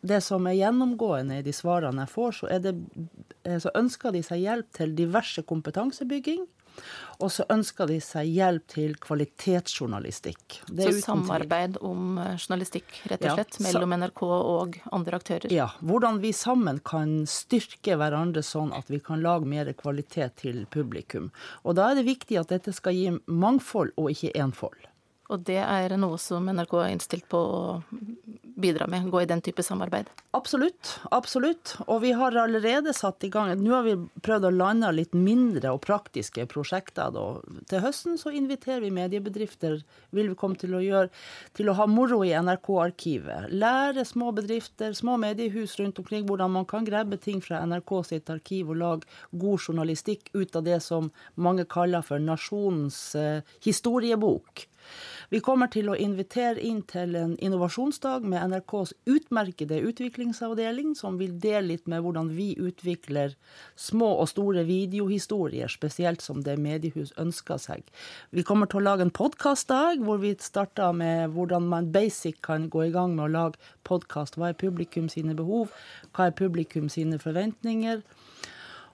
det 0.00 0.20
som 0.24 0.46
er 0.48 0.56
gjennomgående 0.58 1.40
i 1.40 1.44
de 1.44 1.52
svarene 1.54 2.06
jeg 2.06 2.14
får, 2.14 2.38
så, 2.38 2.54
det, 2.64 2.72
eh, 3.44 3.58
så 3.60 3.72
ønsker 3.76 4.16
de 4.16 4.24
seg 4.24 4.46
hjelp 4.46 4.72
til 4.76 4.96
diverse 4.96 5.44
kompetansebygging. 5.48 6.46
Og 7.20 7.28
så 7.34 7.44
ønsker 7.52 7.90
de 7.90 7.98
seg 8.00 8.30
hjelp 8.32 8.64
til 8.72 8.94
kvalitetsjournalistikk. 9.02 10.60
så 10.64 10.92
samarbeid 11.02 11.76
om 11.84 12.16
eh, 12.22 12.36
journalistikk, 12.38 13.02
rett 13.12 13.26
og 13.26 13.36
slett, 13.36 13.58
ja, 13.58 13.64
mellom 13.66 13.96
NRK 14.00 14.22
og 14.28 14.78
andre 14.88 15.20
aktører? 15.20 15.52
Ja. 15.52 15.68
Hvordan 15.84 16.22
vi 16.22 16.32
sammen 16.36 16.80
kan 16.80 17.26
styrke 17.28 17.98
hverandre 18.00 18.44
sånn 18.46 18.72
at 18.76 18.88
vi 18.88 19.02
kan 19.04 19.20
lage 19.20 19.50
mer 19.50 19.68
kvalitet 19.76 20.40
til 20.40 20.64
publikum. 20.72 21.28
Og 21.64 21.76
da 21.76 21.90
er 21.90 22.00
det 22.00 22.08
viktig 22.08 22.40
at 22.40 22.54
dette 22.54 22.72
skal 22.72 22.96
gi 22.96 23.10
mangfold 23.26 23.92
og 24.00 24.14
ikke 24.14 24.32
enfold. 24.40 24.88
Og 25.30 25.44
det 25.46 25.60
er 25.62 25.94
noe 26.00 26.16
som 26.18 26.48
NRK 26.50 26.72
er 26.80 26.94
innstilt 26.94 27.28
på 27.30 27.38
å 27.38 27.60
bidra 28.60 28.86
med, 28.90 29.08
gå 29.10 29.22
i 29.22 29.28
den 29.28 29.42
type 29.44 29.62
samarbeid? 29.64 30.10
Absolutt. 30.36 30.92
Absolutt. 31.10 31.74
Og 31.86 32.02
vi 32.04 32.12
har 32.16 32.36
allerede 32.38 32.92
satt 32.94 33.24
i 33.26 33.30
gang 33.32 33.50
Nå 33.58 33.72
har 33.74 33.86
vi 33.86 33.96
prøvd 34.22 34.46
å 34.46 34.52
lande 34.54 34.90
litt 34.94 35.16
mindre 35.16 35.72
og 35.74 35.82
praktiske 35.84 36.46
prosjekter. 36.50 37.10
Da. 37.14 37.24
Til 37.70 37.82
høsten 37.84 38.18
så 38.20 38.32
inviterer 38.36 38.84
vi 38.84 38.92
mediebedrifter 38.94 39.80
vil 40.14 40.30
vi 40.30 40.38
komme 40.38 40.58
til 40.60 40.76
å 40.76 40.82
gjøre, 40.84 41.10
til 41.56 41.70
å 41.70 41.76
ha 41.78 41.86
moro 41.90 42.20
i 42.26 42.32
NRK-arkivet. 42.36 43.50
Lære 43.50 44.06
små 44.06 44.30
bedrifter, 44.36 44.94
små 44.96 45.16
mediehus 45.20 45.76
rundt 45.80 45.98
omkring 46.02 46.26
hvordan 46.28 46.54
man 46.54 46.68
kan 46.70 46.86
grabbe 46.86 47.18
ting 47.20 47.42
fra 47.44 47.64
NRK 47.66 47.94
sitt 48.06 48.30
arkiv 48.32 48.70
og 48.70 48.80
lage 48.80 49.20
god 49.42 49.66
journalistikk 49.66 50.30
ut 50.34 50.56
av 50.56 50.66
det 50.66 50.80
som 50.84 51.10
mange 51.34 51.66
kaller 51.70 52.06
for 52.06 52.22
nasjonens 52.22 53.00
eh, 53.18 53.46
historiebok. 53.64 54.69
Vi 55.30 55.38
kommer 55.46 55.68
til 55.70 55.86
å 55.86 55.94
invitere 55.94 56.58
inn 56.66 56.80
til 56.90 57.12
en 57.14 57.36
innovasjonsdag 57.38 58.24
med 58.26 58.50
NRKs 58.50 58.92
utmerkede 59.06 59.76
utviklingsavdeling, 59.86 60.96
som 60.98 61.20
vil 61.20 61.36
dele 61.38 61.68
litt 61.68 61.86
med 61.86 62.02
hvordan 62.02 62.32
vi 62.34 62.48
utvikler 62.58 63.36
små 63.78 64.08
og 64.24 64.26
store 64.32 64.64
videohistorier, 64.66 65.70
spesielt 65.70 66.24
som 66.24 66.42
det 66.42 66.56
mediehus 66.58 67.14
ønsker 67.14 67.62
seg. 67.62 67.86
Vi 68.34 68.42
kommer 68.42 68.66
til 68.66 68.80
å 68.80 68.88
lage 68.88 69.06
en 69.06 69.14
podkastdag, 69.14 70.02
hvor 70.02 70.18
vi 70.18 70.34
starter 70.42 70.90
med 70.98 71.36
hvordan 71.36 71.70
man 71.70 71.92
basic 71.94 72.42
kan 72.42 72.66
gå 72.66 72.88
i 72.88 72.94
gang 72.96 73.14
med 73.14 73.28
å 73.28 73.34
lage 73.36 73.70
podkast. 73.86 74.34
Hva 74.34 74.50
er 74.50 74.58
publikum 74.58 75.06
sine 75.14 75.38
behov? 75.38 75.70
Hva 76.10 76.26
er 76.26 76.38
publikum 76.42 76.90
sine 76.90 77.22
forventninger? 77.22 78.02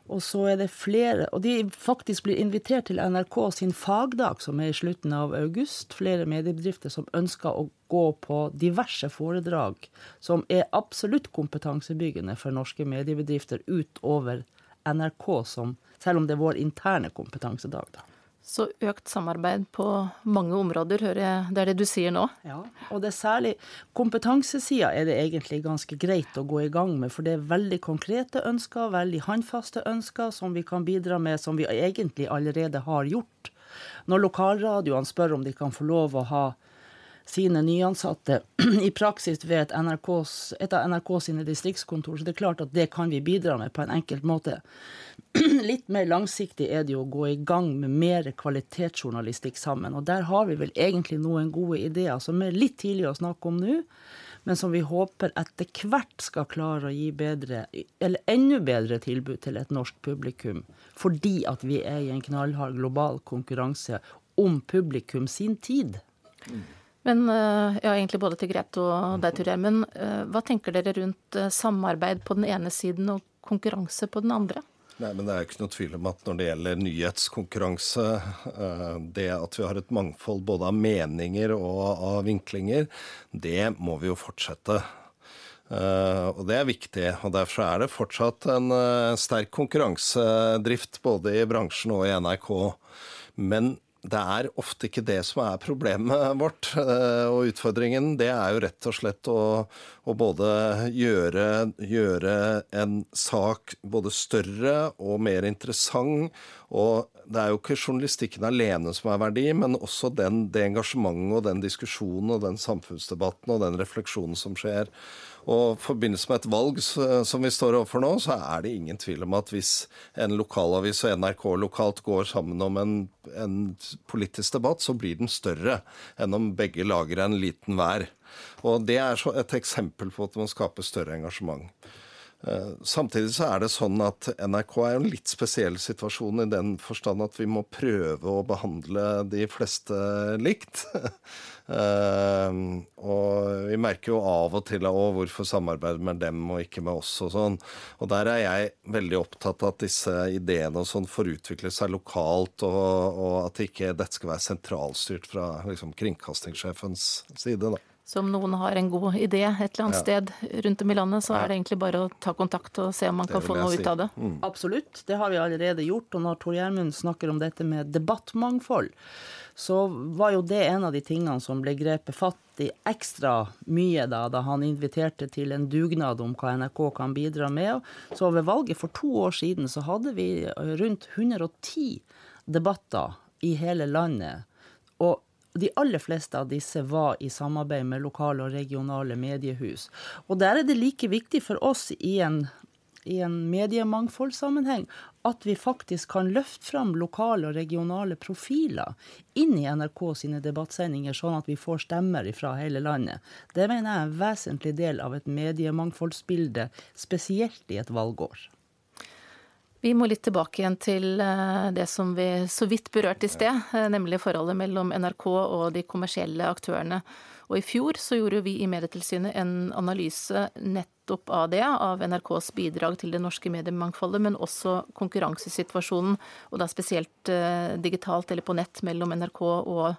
Og 0.07 0.23
så 0.23 0.45
er 0.53 0.57
det 0.61 0.69
flere 0.71 1.27
Og 1.33 1.43
de 1.43 1.65
faktisk 1.71 2.27
blir 2.27 2.39
invitert 2.39 2.87
til 2.87 3.01
NRK 3.03 3.39
sin 3.55 3.73
fagdag, 3.75 4.41
som 4.41 4.61
er 4.61 4.71
i 4.71 4.77
slutten 4.77 5.13
av 5.13 5.35
august. 5.35 5.95
Flere 5.97 6.27
mediebedrifter 6.27 6.93
som 6.93 7.09
ønsker 7.17 7.51
å 7.51 7.69
gå 7.91 8.07
på 8.23 8.41
diverse 8.55 9.09
foredrag 9.11 9.89
som 10.21 10.45
er 10.49 10.67
absolutt 10.73 11.33
kompetansebyggende 11.33 12.37
for 12.39 12.55
norske 12.55 12.87
mediebedrifter 12.87 13.63
utover 13.67 14.45
NRK, 14.87 15.31
som, 15.47 15.77
selv 16.03 16.23
om 16.23 16.27
det 16.27 16.37
er 16.37 16.43
vår 16.43 16.61
interne 16.63 17.11
kompetansedag. 17.11 17.91
da. 17.95 18.07
Så 18.47 18.69
økt 18.79 19.11
samarbeid 19.11 19.65
på 19.75 19.85
mange 20.31 20.55
områder, 20.55 21.03
hører 21.03 21.19
jeg. 21.19 21.47
Det 21.51 21.63
er 21.63 21.69
det 21.73 21.81
du 21.81 21.87
sier 21.89 22.13
nå? 22.15 22.29
Ja, 22.47 22.61
og 22.95 23.01
det 23.03 23.09
er 23.11 23.17
særlig 23.17 23.53
kompetansesida 23.99 24.93
er 24.95 25.09
det 25.09 25.17
egentlig 25.19 25.65
ganske 25.65 25.99
greit 25.99 26.39
å 26.39 26.45
gå 26.47 26.61
i 26.63 26.71
gang 26.71 26.93
med. 27.01 27.11
For 27.11 27.27
det 27.27 27.35
er 27.35 27.49
veldig 27.51 27.81
konkrete 27.83 28.45
ønsker, 28.47 28.93
veldig 28.95 29.25
håndfaste 29.27 29.83
ønsker 29.91 30.31
som 30.31 30.55
vi 30.55 30.63
kan 30.69 30.87
bidra 30.87 31.19
med, 31.19 31.43
som 31.43 31.59
vi 31.59 31.67
egentlig 31.67 32.31
allerede 32.31 32.85
har 32.87 33.11
gjort. 33.11 33.51
Når 34.07 34.23
lokalradioene 34.29 35.11
spør 35.11 35.35
om 35.41 35.43
de 35.43 35.51
kan 35.57 35.75
få 35.75 35.89
lov 35.91 36.15
å 36.15 36.25
ha 36.31 36.45
sine 37.27 37.63
nyansatte 37.63 38.41
i 38.83 38.91
praksis 38.91 39.45
ved 39.45 39.61
et, 39.61 39.75
NRKs, 39.75 40.55
et 40.61 40.73
av 40.73 40.87
NRK 40.89 41.11
sine 41.23 41.45
distriktskontor. 41.47 42.17
Så 42.17 42.27
det 42.27 42.37
er 42.37 42.41
klart 42.41 42.63
at 42.63 42.75
det 42.75 42.89
kan 42.95 43.11
vi 43.11 43.21
bidra 43.21 43.59
med 43.59 43.73
på 43.75 43.83
en 43.83 43.91
enkelt 43.91 44.23
måte. 44.23 44.61
Litt 45.71 45.89
mer 45.93 46.07
langsiktig 46.07 46.69
er 46.71 46.87
det 46.87 46.95
jo 46.95 47.03
å 47.03 47.11
gå 47.11 47.27
i 47.33 47.41
gang 47.43 47.73
med 47.81 47.91
mer 47.91 48.31
kvalitetsjournalistikk 48.31 49.59
sammen. 49.59 49.97
Og 49.99 50.07
der 50.07 50.29
har 50.31 50.47
vi 50.47 50.59
vel 50.61 50.73
egentlig 50.75 51.19
noen 51.25 51.51
gode 51.55 51.83
ideer 51.89 52.23
som 52.23 52.41
er 52.43 52.55
litt 52.55 52.79
tidlig 52.85 53.11
å 53.11 53.19
snakke 53.19 53.51
om 53.51 53.59
nå. 53.63 53.81
Men 54.47 54.55
som 54.55 54.71
vi 54.71 54.85
håper 54.87 55.33
etter 55.35 55.67
hvert 55.91 56.23
skal 56.23 56.47
klare 56.47 56.87
å 56.87 56.95
gi 56.95 57.09
bedre, 57.11 57.65
eller 57.99 58.23
enda 58.31 58.61
bedre 58.63 59.01
tilbud 59.03 59.41
til 59.43 59.59
et 59.59 59.73
norsk 59.75 59.99
publikum. 60.07 60.63
Fordi 60.95 61.41
at 61.51 61.67
vi 61.67 61.81
er 61.83 62.05
i 62.05 62.13
en 62.15 62.23
knallhard 62.23 62.79
global 62.79 63.19
konkurranse 63.27 63.99
om 64.39 64.61
publikum 64.63 65.27
sin 65.27 65.57
tid. 65.59 65.99
Mm. 66.47 66.63
Men 67.07 67.29
eh, 67.29 67.79
ja, 67.83 67.93
egentlig 67.95 68.21
både 68.21 68.39
til 68.41 68.51
Grete 68.51 68.83
og 68.83 69.21
deg, 69.23 69.37
Tur 69.39 69.53
Men 69.63 69.85
eh, 69.95 70.25
hva 70.27 70.43
tenker 70.43 70.75
dere 70.75 70.95
rundt 70.97 71.39
eh, 71.39 71.53
samarbeid 71.55 72.25
på 72.27 72.35
den 72.35 72.49
ene 72.51 72.73
siden 72.75 73.13
og 73.15 73.23
konkurranse 73.47 74.09
på 74.11 74.25
den 74.25 74.35
andre? 74.35 74.65
Nei, 74.97 75.13
men 75.13 75.23
Det 75.29 75.33
er 75.33 75.43
jo 75.43 75.47
ikke 75.47 75.61
noe 75.61 75.75
tvil 75.77 75.95
om 75.99 76.11
at 76.11 76.27
når 76.27 76.39
det 76.39 76.49
gjelder 76.49 76.79
nyhetskonkurranse, 76.81 78.05
det 79.13 79.27
at 79.29 79.59
vi 79.59 79.67
har 79.69 79.77
et 79.77 79.91
mangfold 79.93 80.41
både 80.49 80.71
av 80.71 80.79
meninger 80.87 81.53
og 81.53 81.83
av 81.85 82.23
vinklinger, 82.25 82.87
det 83.31 83.75
må 83.77 83.99
vi 84.01 84.09
jo 84.09 84.17
fortsette. 84.17 84.79
Og 85.69 86.41
det 86.49 86.57
er 86.57 86.71
viktig. 86.71 87.11
og 87.29 87.35
Derfor 87.37 87.67
er 87.67 87.85
det 87.85 87.91
fortsatt 87.93 88.49
en 88.55 88.73
sterk 89.21 89.53
konkurransedrift 89.53 91.03
både 91.05 91.43
i 91.43 91.45
bransjen 91.51 91.93
og 91.93 92.07
i 92.09 92.17
NRK. 92.17 92.51
Men 93.37 93.75
det 94.07 94.21
er 94.21 94.49
ofte 94.61 94.89
ikke 94.89 95.05
det 95.07 95.19
som 95.27 95.43
er 95.47 95.63
problemet 95.63 96.37
vårt. 96.41 96.71
Eh, 96.79 97.27
og 97.31 97.51
utfordringen 97.51 98.15
det 98.21 98.31
er 98.33 98.55
jo 98.55 98.63
rett 98.63 98.89
og 98.89 98.97
slett 98.97 99.31
å, 99.31 99.41
å 99.67 100.17
både 100.19 100.49
gjøre, 100.95 101.47
gjøre, 101.83 102.37
en 102.77 103.01
sak 103.17 103.77
både 103.83 104.13
større 104.15 104.77
og 105.03 105.23
mer 105.27 105.47
interessant. 105.49 106.35
Og 106.71 107.11
det 107.27 107.43
er 107.43 107.53
jo 107.53 107.61
ikke 107.61 107.79
journalistikken 107.79 108.47
alene 108.47 108.95
som 108.95 109.11
er 109.13 109.23
verdi, 109.23 109.47
men 109.59 109.79
også 109.79 110.13
den, 110.15 110.47
det 110.55 110.69
engasjementet 110.69 111.39
og 111.41 111.47
den 111.49 111.63
diskusjonen 111.65 112.37
og 112.37 112.45
den 112.47 112.61
samfunnsdebatten 112.61 113.55
og 113.55 113.63
den 113.65 113.79
refleksjonen 113.81 114.39
som 114.39 114.55
skjer. 114.59 114.91
Og 115.47 115.77
i 115.77 115.83
forbindelse 115.83 116.27
med 116.31 116.41
et 116.41 116.49
valg 116.51 116.81
som 116.83 117.45
vi 117.45 117.53
står 117.55 117.77
overfor 117.79 118.03
nå, 118.03 118.11
så 118.23 118.35
er 118.35 118.65
det 118.65 118.73
ingen 118.75 118.99
tvil 118.99 119.23
om 119.23 119.37
at 119.39 119.53
hvis 119.55 119.87
en 120.19 120.35
lokalavis 120.39 121.05
og 121.07 121.21
NRK 121.23 121.45
lokalt 121.63 122.03
går 122.07 122.27
sammen 122.33 122.65
om 122.67 122.81
en, 122.81 122.97
en 123.39 123.61
politisk 124.11 124.59
debatt, 124.59 124.83
så 124.83 124.97
blir 124.99 125.21
den 125.21 125.31
større 125.31 125.81
enn 126.19 126.35
om 126.35 126.51
begge 126.59 126.87
lager 126.87 127.23
en 127.23 127.39
liten 127.39 127.79
hver. 127.79 128.09
Og 128.67 128.89
det 128.89 128.99
er 128.99 129.23
et 129.39 129.55
eksempel 129.55 130.11
på 130.11 130.27
at 130.27 130.37
man 130.41 130.51
skaper 130.51 130.87
større 130.87 131.15
engasjement. 131.15 131.71
Eh, 132.45 132.73
samtidig 132.83 133.33
så 133.35 133.49
er 133.49 133.63
det 133.65 133.71
sånn 133.73 133.97
at 134.05 134.29
NRK 134.37 134.75
er 134.85 134.99
en 134.99 135.09
litt 135.09 135.31
spesiell 135.31 135.79
situasjon 135.81 136.45
i 136.45 136.51
den 136.53 136.75
forstand 136.83 137.25
at 137.25 137.39
vi 137.41 137.49
må 137.49 137.65
prøve 137.73 138.29
å 138.29 138.45
behandle 138.47 139.25
de 139.33 139.49
fleste 139.51 139.97
likt. 140.43 140.87
Eh, 141.67 142.59
og 143.03 143.65
vi 143.67 143.79
merker 143.83 144.13
jo 144.13 144.21
av 144.23 144.53
og 144.55 144.69
til 144.69 144.87
å, 144.87 144.93
hvorfor 145.17 145.49
samarbeide 145.51 145.99
med 145.99 146.21
dem 146.23 146.45
og 146.55 146.61
ikke 146.63 146.85
med 146.87 147.01
oss 147.01 147.11
og 147.27 147.33
sånn. 147.35 147.57
Og 147.99 148.13
der 148.13 148.31
er 148.31 148.39
jeg 148.39 148.69
veldig 148.95 149.19
opptatt 149.19 149.65
av 149.67 149.73
at 149.73 149.81
disse 149.83 150.15
ideene 150.31 150.85
og 150.85 150.87
sånn 150.87 151.11
får 151.11 151.33
utvikle 151.33 151.75
seg 151.75 151.91
lokalt, 151.91 152.63
og, 152.63 153.19
og 153.19 153.35
at 153.49 153.65
ikke 153.67 153.97
dette 153.99 154.21
skal 154.21 154.37
være 154.37 154.47
sentralstyrt 154.47 155.27
fra 155.35 155.49
liksom, 155.67 155.91
kringkastingssjefens 155.99 157.09
side. 157.35 157.67
da. 157.67 157.83
Så 158.07 158.21
om 158.23 158.29
noen 158.31 158.53
har 158.55 158.77
en 158.79 158.89
god 158.91 159.17
idé 159.19 159.41
et 159.43 159.75
eller 159.75 159.85
annet 159.85 159.97
ja. 159.97 160.03
sted 160.03 160.29
rundt 160.65 160.83
om 160.83 160.91
i 160.91 160.95
landet, 160.95 161.25
så 161.27 161.35
er 161.35 161.49
det 161.49 161.57
egentlig 161.57 161.79
bare 161.81 162.05
å 162.05 162.11
ta 162.23 162.37
kontakt 162.39 162.79
og 162.79 162.93
se 162.95 163.09
om 163.11 163.17
man 163.19 163.27
kan 163.27 163.43
få 163.43 163.57
noe 163.59 163.73
si. 163.73 163.81
ut 163.81 163.89
av 163.91 163.97
det. 163.99 164.07
Mm. 164.15 164.37
Absolutt, 164.47 165.01
det 165.09 165.19
har 165.19 165.33
vi 165.33 165.41
allerede 165.43 165.83
gjort. 165.83 166.15
Og 166.15 166.23
når 166.23 166.39
Tor 166.45 166.55
Gjermund 166.55 166.95
snakker 166.95 167.33
om 167.33 167.41
dette 167.43 167.67
med 167.67 167.91
debattmangfold, 167.91 168.93
så 169.59 169.81
var 169.91 170.37
jo 170.37 170.47
det 170.47 170.63
en 170.69 170.87
av 170.87 170.95
de 170.95 171.03
tingene 171.03 171.43
som 171.43 171.65
ble 171.65 171.75
grepet 171.75 172.15
fatt 172.15 172.63
i 172.63 172.71
ekstra 172.87 173.35
mye 173.75 174.07
da, 174.07 174.23
da 174.31 174.45
han 174.47 174.63
inviterte 174.63 175.27
til 175.33 175.51
en 175.57 175.67
dugnad 175.73 176.23
om 176.23 176.39
hva 176.39 176.55
NRK 176.63 176.87
kan 177.03 177.17
bidra 177.17 177.51
med. 177.51 177.83
Så 178.15 178.31
ved 178.31 178.47
valget 178.47 178.79
for 178.79 178.95
to 178.95 179.11
år 179.27 179.35
siden 179.35 179.67
så 179.67 179.83
hadde 179.89 180.15
vi 180.15 180.47
rundt 180.55 181.11
110 181.17 181.99
debatter 182.47 183.19
i 183.43 183.57
hele 183.59 183.91
landet. 183.91 184.47
Og 185.03 185.26
de 185.61 185.71
aller 185.77 186.03
fleste 186.03 186.39
av 186.39 186.49
disse 186.51 186.83
var 186.83 187.17
i 187.21 187.31
samarbeid 187.31 187.87
med 187.87 188.05
lokale 188.05 188.47
og 188.47 188.55
regionale 188.57 189.17
mediehus. 189.17 189.89
Og 190.27 190.41
der 190.43 190.61
er 190.61 190.69
det 190.69 190.79
like 190.79 191.09
viktig 191.09 191.43
for 191.45 191.63
oss 191.65 191.91
i 191.99 192.19
en, 192.25 192.45
i 193.05 193.21
en 193.25 193.39
mediemangfoldssammenheng 193.51 194.87
at 195.27 195.47
vi 195.47 195.57
faktisk 195.59 196.11
kan 196.15 196.31
løfte 196.31 196.71
fram 196.71 196.95
lokale 196.99 197.49
og 197.49 197.57
regionale 197.59 198.17
profiler 198.17 198.95
inn 199.35 199.57
i 199.59 199.67
NRK 199.67 200.03
sine 200.23 200.43
debattsendinger, 200.45 201.17
sånn 201.17 201.39
at 201.41 201.49
vi 201.51 201.59
får 201.59 201.87
stemmer 201.87 202.29
fra 202.37 202.55
hele 202.61 202.83
landet. 202.85 203.25
Det 203.55 203.67
mener 203.67 203.91
jeg 203.91 203.97
er 203.97 204.11
en 204.11 204.19
vesentlig 204.21 204.75
del 204.79 205.03
av 205.03 205.17
et 205.19 205.27
mediemangfoldsbilde, 205.27 206.69
spesielt 206.95 207.75
i 207.75 207.81
et 207.83 207.91
valgår. 207.91 208.47
Vi 209.87 209.93
må 209.95 210.09
litt 210.11 210.25
tilbake 210.27 210.65
igjen 210.65 210.75
til 210.83 211.21
eh, 211.23 211.69
det 211.71 211.85
som 211.87 212.09
vi 212.17 212.27
så 212.51 212.67
vidt 212.67 212.89
berørte 212.91 213.29
i 213.29 213.31
sted, 213.31 213.61
eh, 213.71 213.85
nemlig 213.93 214.19
forholdet 214.19 214.59
mellom 214.59 214.91
NRK 214.91 215.27
og 215.31 215.67
de 215.77 215.85
kommersielle 215.87 216.49
aktørene. 216.51 216.99
Og 217.47 217.61
I 217.61 217.63
fjor 217.63 217.95
så 218.03 218.19
gjorde 218.19 218.41
vi 218.43 218.57
i 218.65 218.67
Medietilsynet 218.67 219.37
en 219.39 219.53
analyse 219.79 220.49
nettopp 220.59 221.31
av 221.31 221.53
det, 221.53 221.63
av 221.63 222.03
NRKs 222.03 222.51
bidrag 222.57 222.97
til 222.99 223.15
det 223.15 223.21
norske 223.23 223.53
mediemangfoldet, 223.55 224.25
men 224.27 224.35
også 224.43 224.81
konkurransesituasjonen, 224.99 226.19
og 226.51 226.59
da 226.59 226.67
spesielt 226.73 227.31
eh, 227.31 227.77
digitalt 227.79 228.35
eller 228.35 228.43
på 228.43 228.59
nett 228.59 228.83
mellom 228.83 229.15
NRK 229.15 229.45
og 229.47 229.95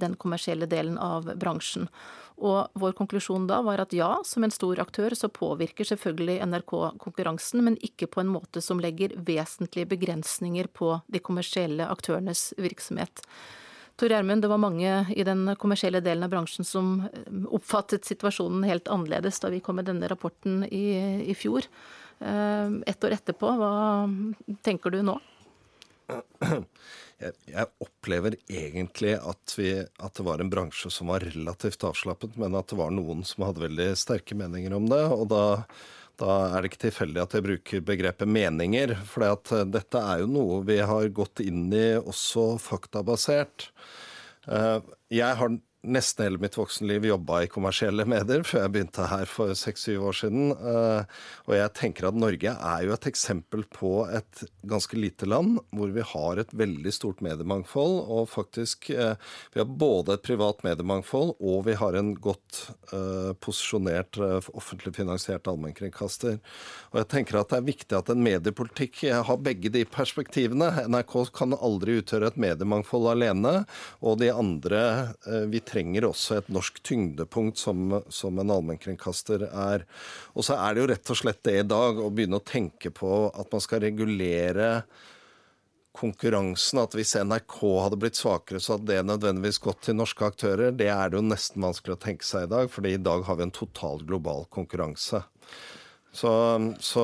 den 0.00 0.16
kommersielle 0.18 0.66
delen 0.66 0.96
av 0.98 1.28
bransjen. 1.36 1.84
Og 2.38 2.78
vår 2.78 2.94
konklusjon 2.94 3.48
da 3.50 3.58
var 3.66 3.82
at 3.82 3.94
ja, 3.96 4.12
som 4.24 4.44
en 4.46 4.54
stor 4.54 4.78
aktør 4.78 5.14
så 5.18 5.30
påvirker 5.32 5.88
selvfølgelig 5.88 6.38
NRK 6.46 6.74
konkurransen, 7.02 7.64
men 7.66 7.78
ikke 7.82 8.06
på 8.06 8.22
en 8.22 8.30
måte 8.30 8.62
som 8.62 8.78
legger 8.82 9.16
vesentlige 9.26 9.90
begrensninger 9.90 10.70
på 10.70 10.92
de 11.10 11.22
kommersielle 11.24 11.88
aktørenes 11.90 12.52
virksomhet. 12.58 13.24
Tor 13.98 14.12
Gjermund, 14.14 14.44
det 14.44 14.50
var 14.52 14.62
mange 14.62 14.90
i 15.10 15.24
den 15.26 15.56
kommersielle 15.58 15.98
delen 16.04 16.22
av 16.22 16.30
bransjen 16.30 16.66
som 16.66 17.00
eh, 17.08 17.40
oppfattet 17.50 18.06
situasjonen 18.06 18.62
helt 18.68 18.86
annerledes 18.86 19.42
da 19.42 19.50
vi 19.50 19.58
kom 19.64 19.80
med 19.80 19.88
denne 19.90 20.06
rapporten 20.06 20.62
i, 20.70 20.84
i 21.26 21.34
fjor. 21.34 21.66
Eh, 22.22 22.76
ett 22.86 23.02
år 23.02 23.16
etterpå, 23.18 23.50
hva 23.58 23.72
tenker 24.62 24.94
du 24.94 25.02
nå? 25.02 25.18
Jeg, 26.08 27.66
opplever 27.82 28.36
egentlig 28.46 29.14
at, 29.18 29.54
vi, 29.58 29.70
at, 29.82 30.14
det 30.16 30.26
var 30.26 30.42
en 30.42 30.50
bransje 30.52 30.90
som 30.92 31.10
var 31.12 31.26
relativt 31.26 31.84
avslappet, 31.86 32.38
men 32.40 32.56
at 32.58 32.70
det 32.70 32.78
var 32.78 32.92
noen 32.94 33.24
som 33.26 33.46
hadde 33.48 33.64
veldig 33.64 33.92
sterke 33.98 34.38
meninger 34.38 34.74
om 34.76 34.88
det. 34.90 35.04
og 35.14 35.26
da, 35.32 35.44
da 36.20 36.34
er 36.48 36.60
det 36.60 36.72
ikke 36.72 36.84
tilfeldig 36.88 37.22
at 37.24 37.36
jeg 37.36 37.46
bruker 37.46 37.86
begrepet 37.86 38.30
meninger, 38.30 38.94
for 39.08 39.26
eh, 39.28 39.64
dette 39.68 40.02
er 40.02 40.24
jo 40.24 40.30
noe 40.32 40.62
vi 40.68 40.80
har 40.80 41.14
gått 41.14 41.42
inn 41.44 41.68
i 41.74 41.88
også 41.98 42.50
faktabasert. 42.62 43.70
Eh, 44.48 44.78
jeg 45.14 45.40
har 45.40 45.58
nesten 45.86 46.24
hele 46.24 46.38
mitt 46.42 46.56
voksenliv 46.58 47.06
jobba 47.06 47.42
i 47.44 47.50
kommersielle 47.50 48.02
medier, 48.08 48.42
før 48.42 48.64
jeg 48.64 48.72
begynte 48.74 49.06
her 49.06 49.28
for 49.30 49.54
seks-syv 49.54 50.08
år 50.10 50.16
siden. 50.20 50.50
Eh, 50.50 51.18
og 51.46 51.54
jeg 51.54 51.72
tenker 51.78 52.08
at 52.08 52.18
Norge 52.18 52.50
er 52.50 52.86
jo 52.86 52.94
et 52.96 53.06
eksempel 53.06 53.62
på 53.70 53.92
et 54.10 54.42
ganske 54.68 54.98
lite 54.98 55.28
land 55.28 55.60
hvor 55.70 55.92
vi 55.94 56.02
har 56.02 56.42
et 56.42 56.54
veldig 56.58 56.94
stort 56.94 57.22
mediemangfold. 57.22 58.00
Og 58.10 58.26
faktisk 58.32 58.90
eh, 58.90 59.14
Vi 59.54 59.62
har 59.62 59.70
både 59.70 60.16
et 60.16 60.26
privat 60.26 60.64
mediemangfold 60.66 61.36
og 61.38 61.62
vi 61.68 61.76
har 61.78 61.94
en 61.94 62.10
godt 62.14 62.58
uh, 62.92 63.32
posisjonert 63.42 64.18
offentlig 64.18 64.94
finansiert 64.96 65.46
allmennkringkaster. 65.50 66.38
Og 66.90 67.00
jeg 67.00 67.08
tenker 67.12 67.38
at 67.38 67.52
det 67.52 67.58
er 67.60 67.66
viktig 67.68 67.96
at 67.98 68.10
en 68.12 68.22
mediepolitikk 68.24 69.02
har 69.26 69.40
begge 69.42 69.70
de 69.72 69.84
perspektivene. 69.88 70.70
NRK 70.90 71.14
kan 71.36 71.54
aldri 71.54 71.98
utgjøre 72.00 72.32
et 72.32 72.40
mediemangfold 72.40 73.08
alene, 73.12 73.54
og 74.02 74.18
de 74.22 74.30
andre 74.32 74.82
vi 75.50 75.60
trenger 75.68 76.08
også 76.08 76.38
et 76.38 76.48
norsk 76.52 76.80
tyngdepunkt 76.86 77.60
som, 77.60 77.98
som 78.08 78.40
en 78.40 78.54
allmennkringkaster 78.54 79.46
er. 79.48 79.84
Og 80.34 80.46
så 80.48 80.56
er 80.56 80.74
det 80.74 80.82
jo 80.82 80.88
rett 80.92 81.12
og 81.14 81.20
slett 81.20 81.44
det 81.46 81.58
i 81.60 81.68
dag 81.68 82.00
å 82.00 82.10
begynne 82.10 82.40
å 82.40 82.48
tenke 82.48 82.92
på 82.94 83.12
at 83.28 83.52
man 83.54 83.64
skal 83.64 83.84
regulere 83.84 84.72
konkurransen, 85.98 86.78
at 86.82 86.94
hvis 86.94 87.16
NRK 87.18 87.56
hadde 87.82 87.98
blitt 88.00 88.18
svakere, 88.18 88.60
så 88.62 88.76
hadde 88.76 88.92
det 88.92 89.06
nødvendigvis 89.08 89.58
gått 89.64 89.82
til 89.86 89.98
norske 89.98 90.26
aktører. 90.28 90.70
Det 90.76 90.90
er 90.92 91.10
det 91.10 91.18
jo 91.18 91.24
nesten 91.26 91.64
vanskelig 91.64 91.96
å 91.96 92.02
tenke 92.04 92.26
seg 92.26 92.46
i 92.46 92.52
dag, 92.52 92.70
fordi 92.70 92.94
i 92.94 93.02
dag 93.02 93.24
har 93.26 93.38
vi 93.38 93.48
en 93.48 93.54
total 93.54 94.04
global 94.06 94.46
konkurranse. 94.54 95.24
Så, 96.18 96.30
så, 96.82 97.02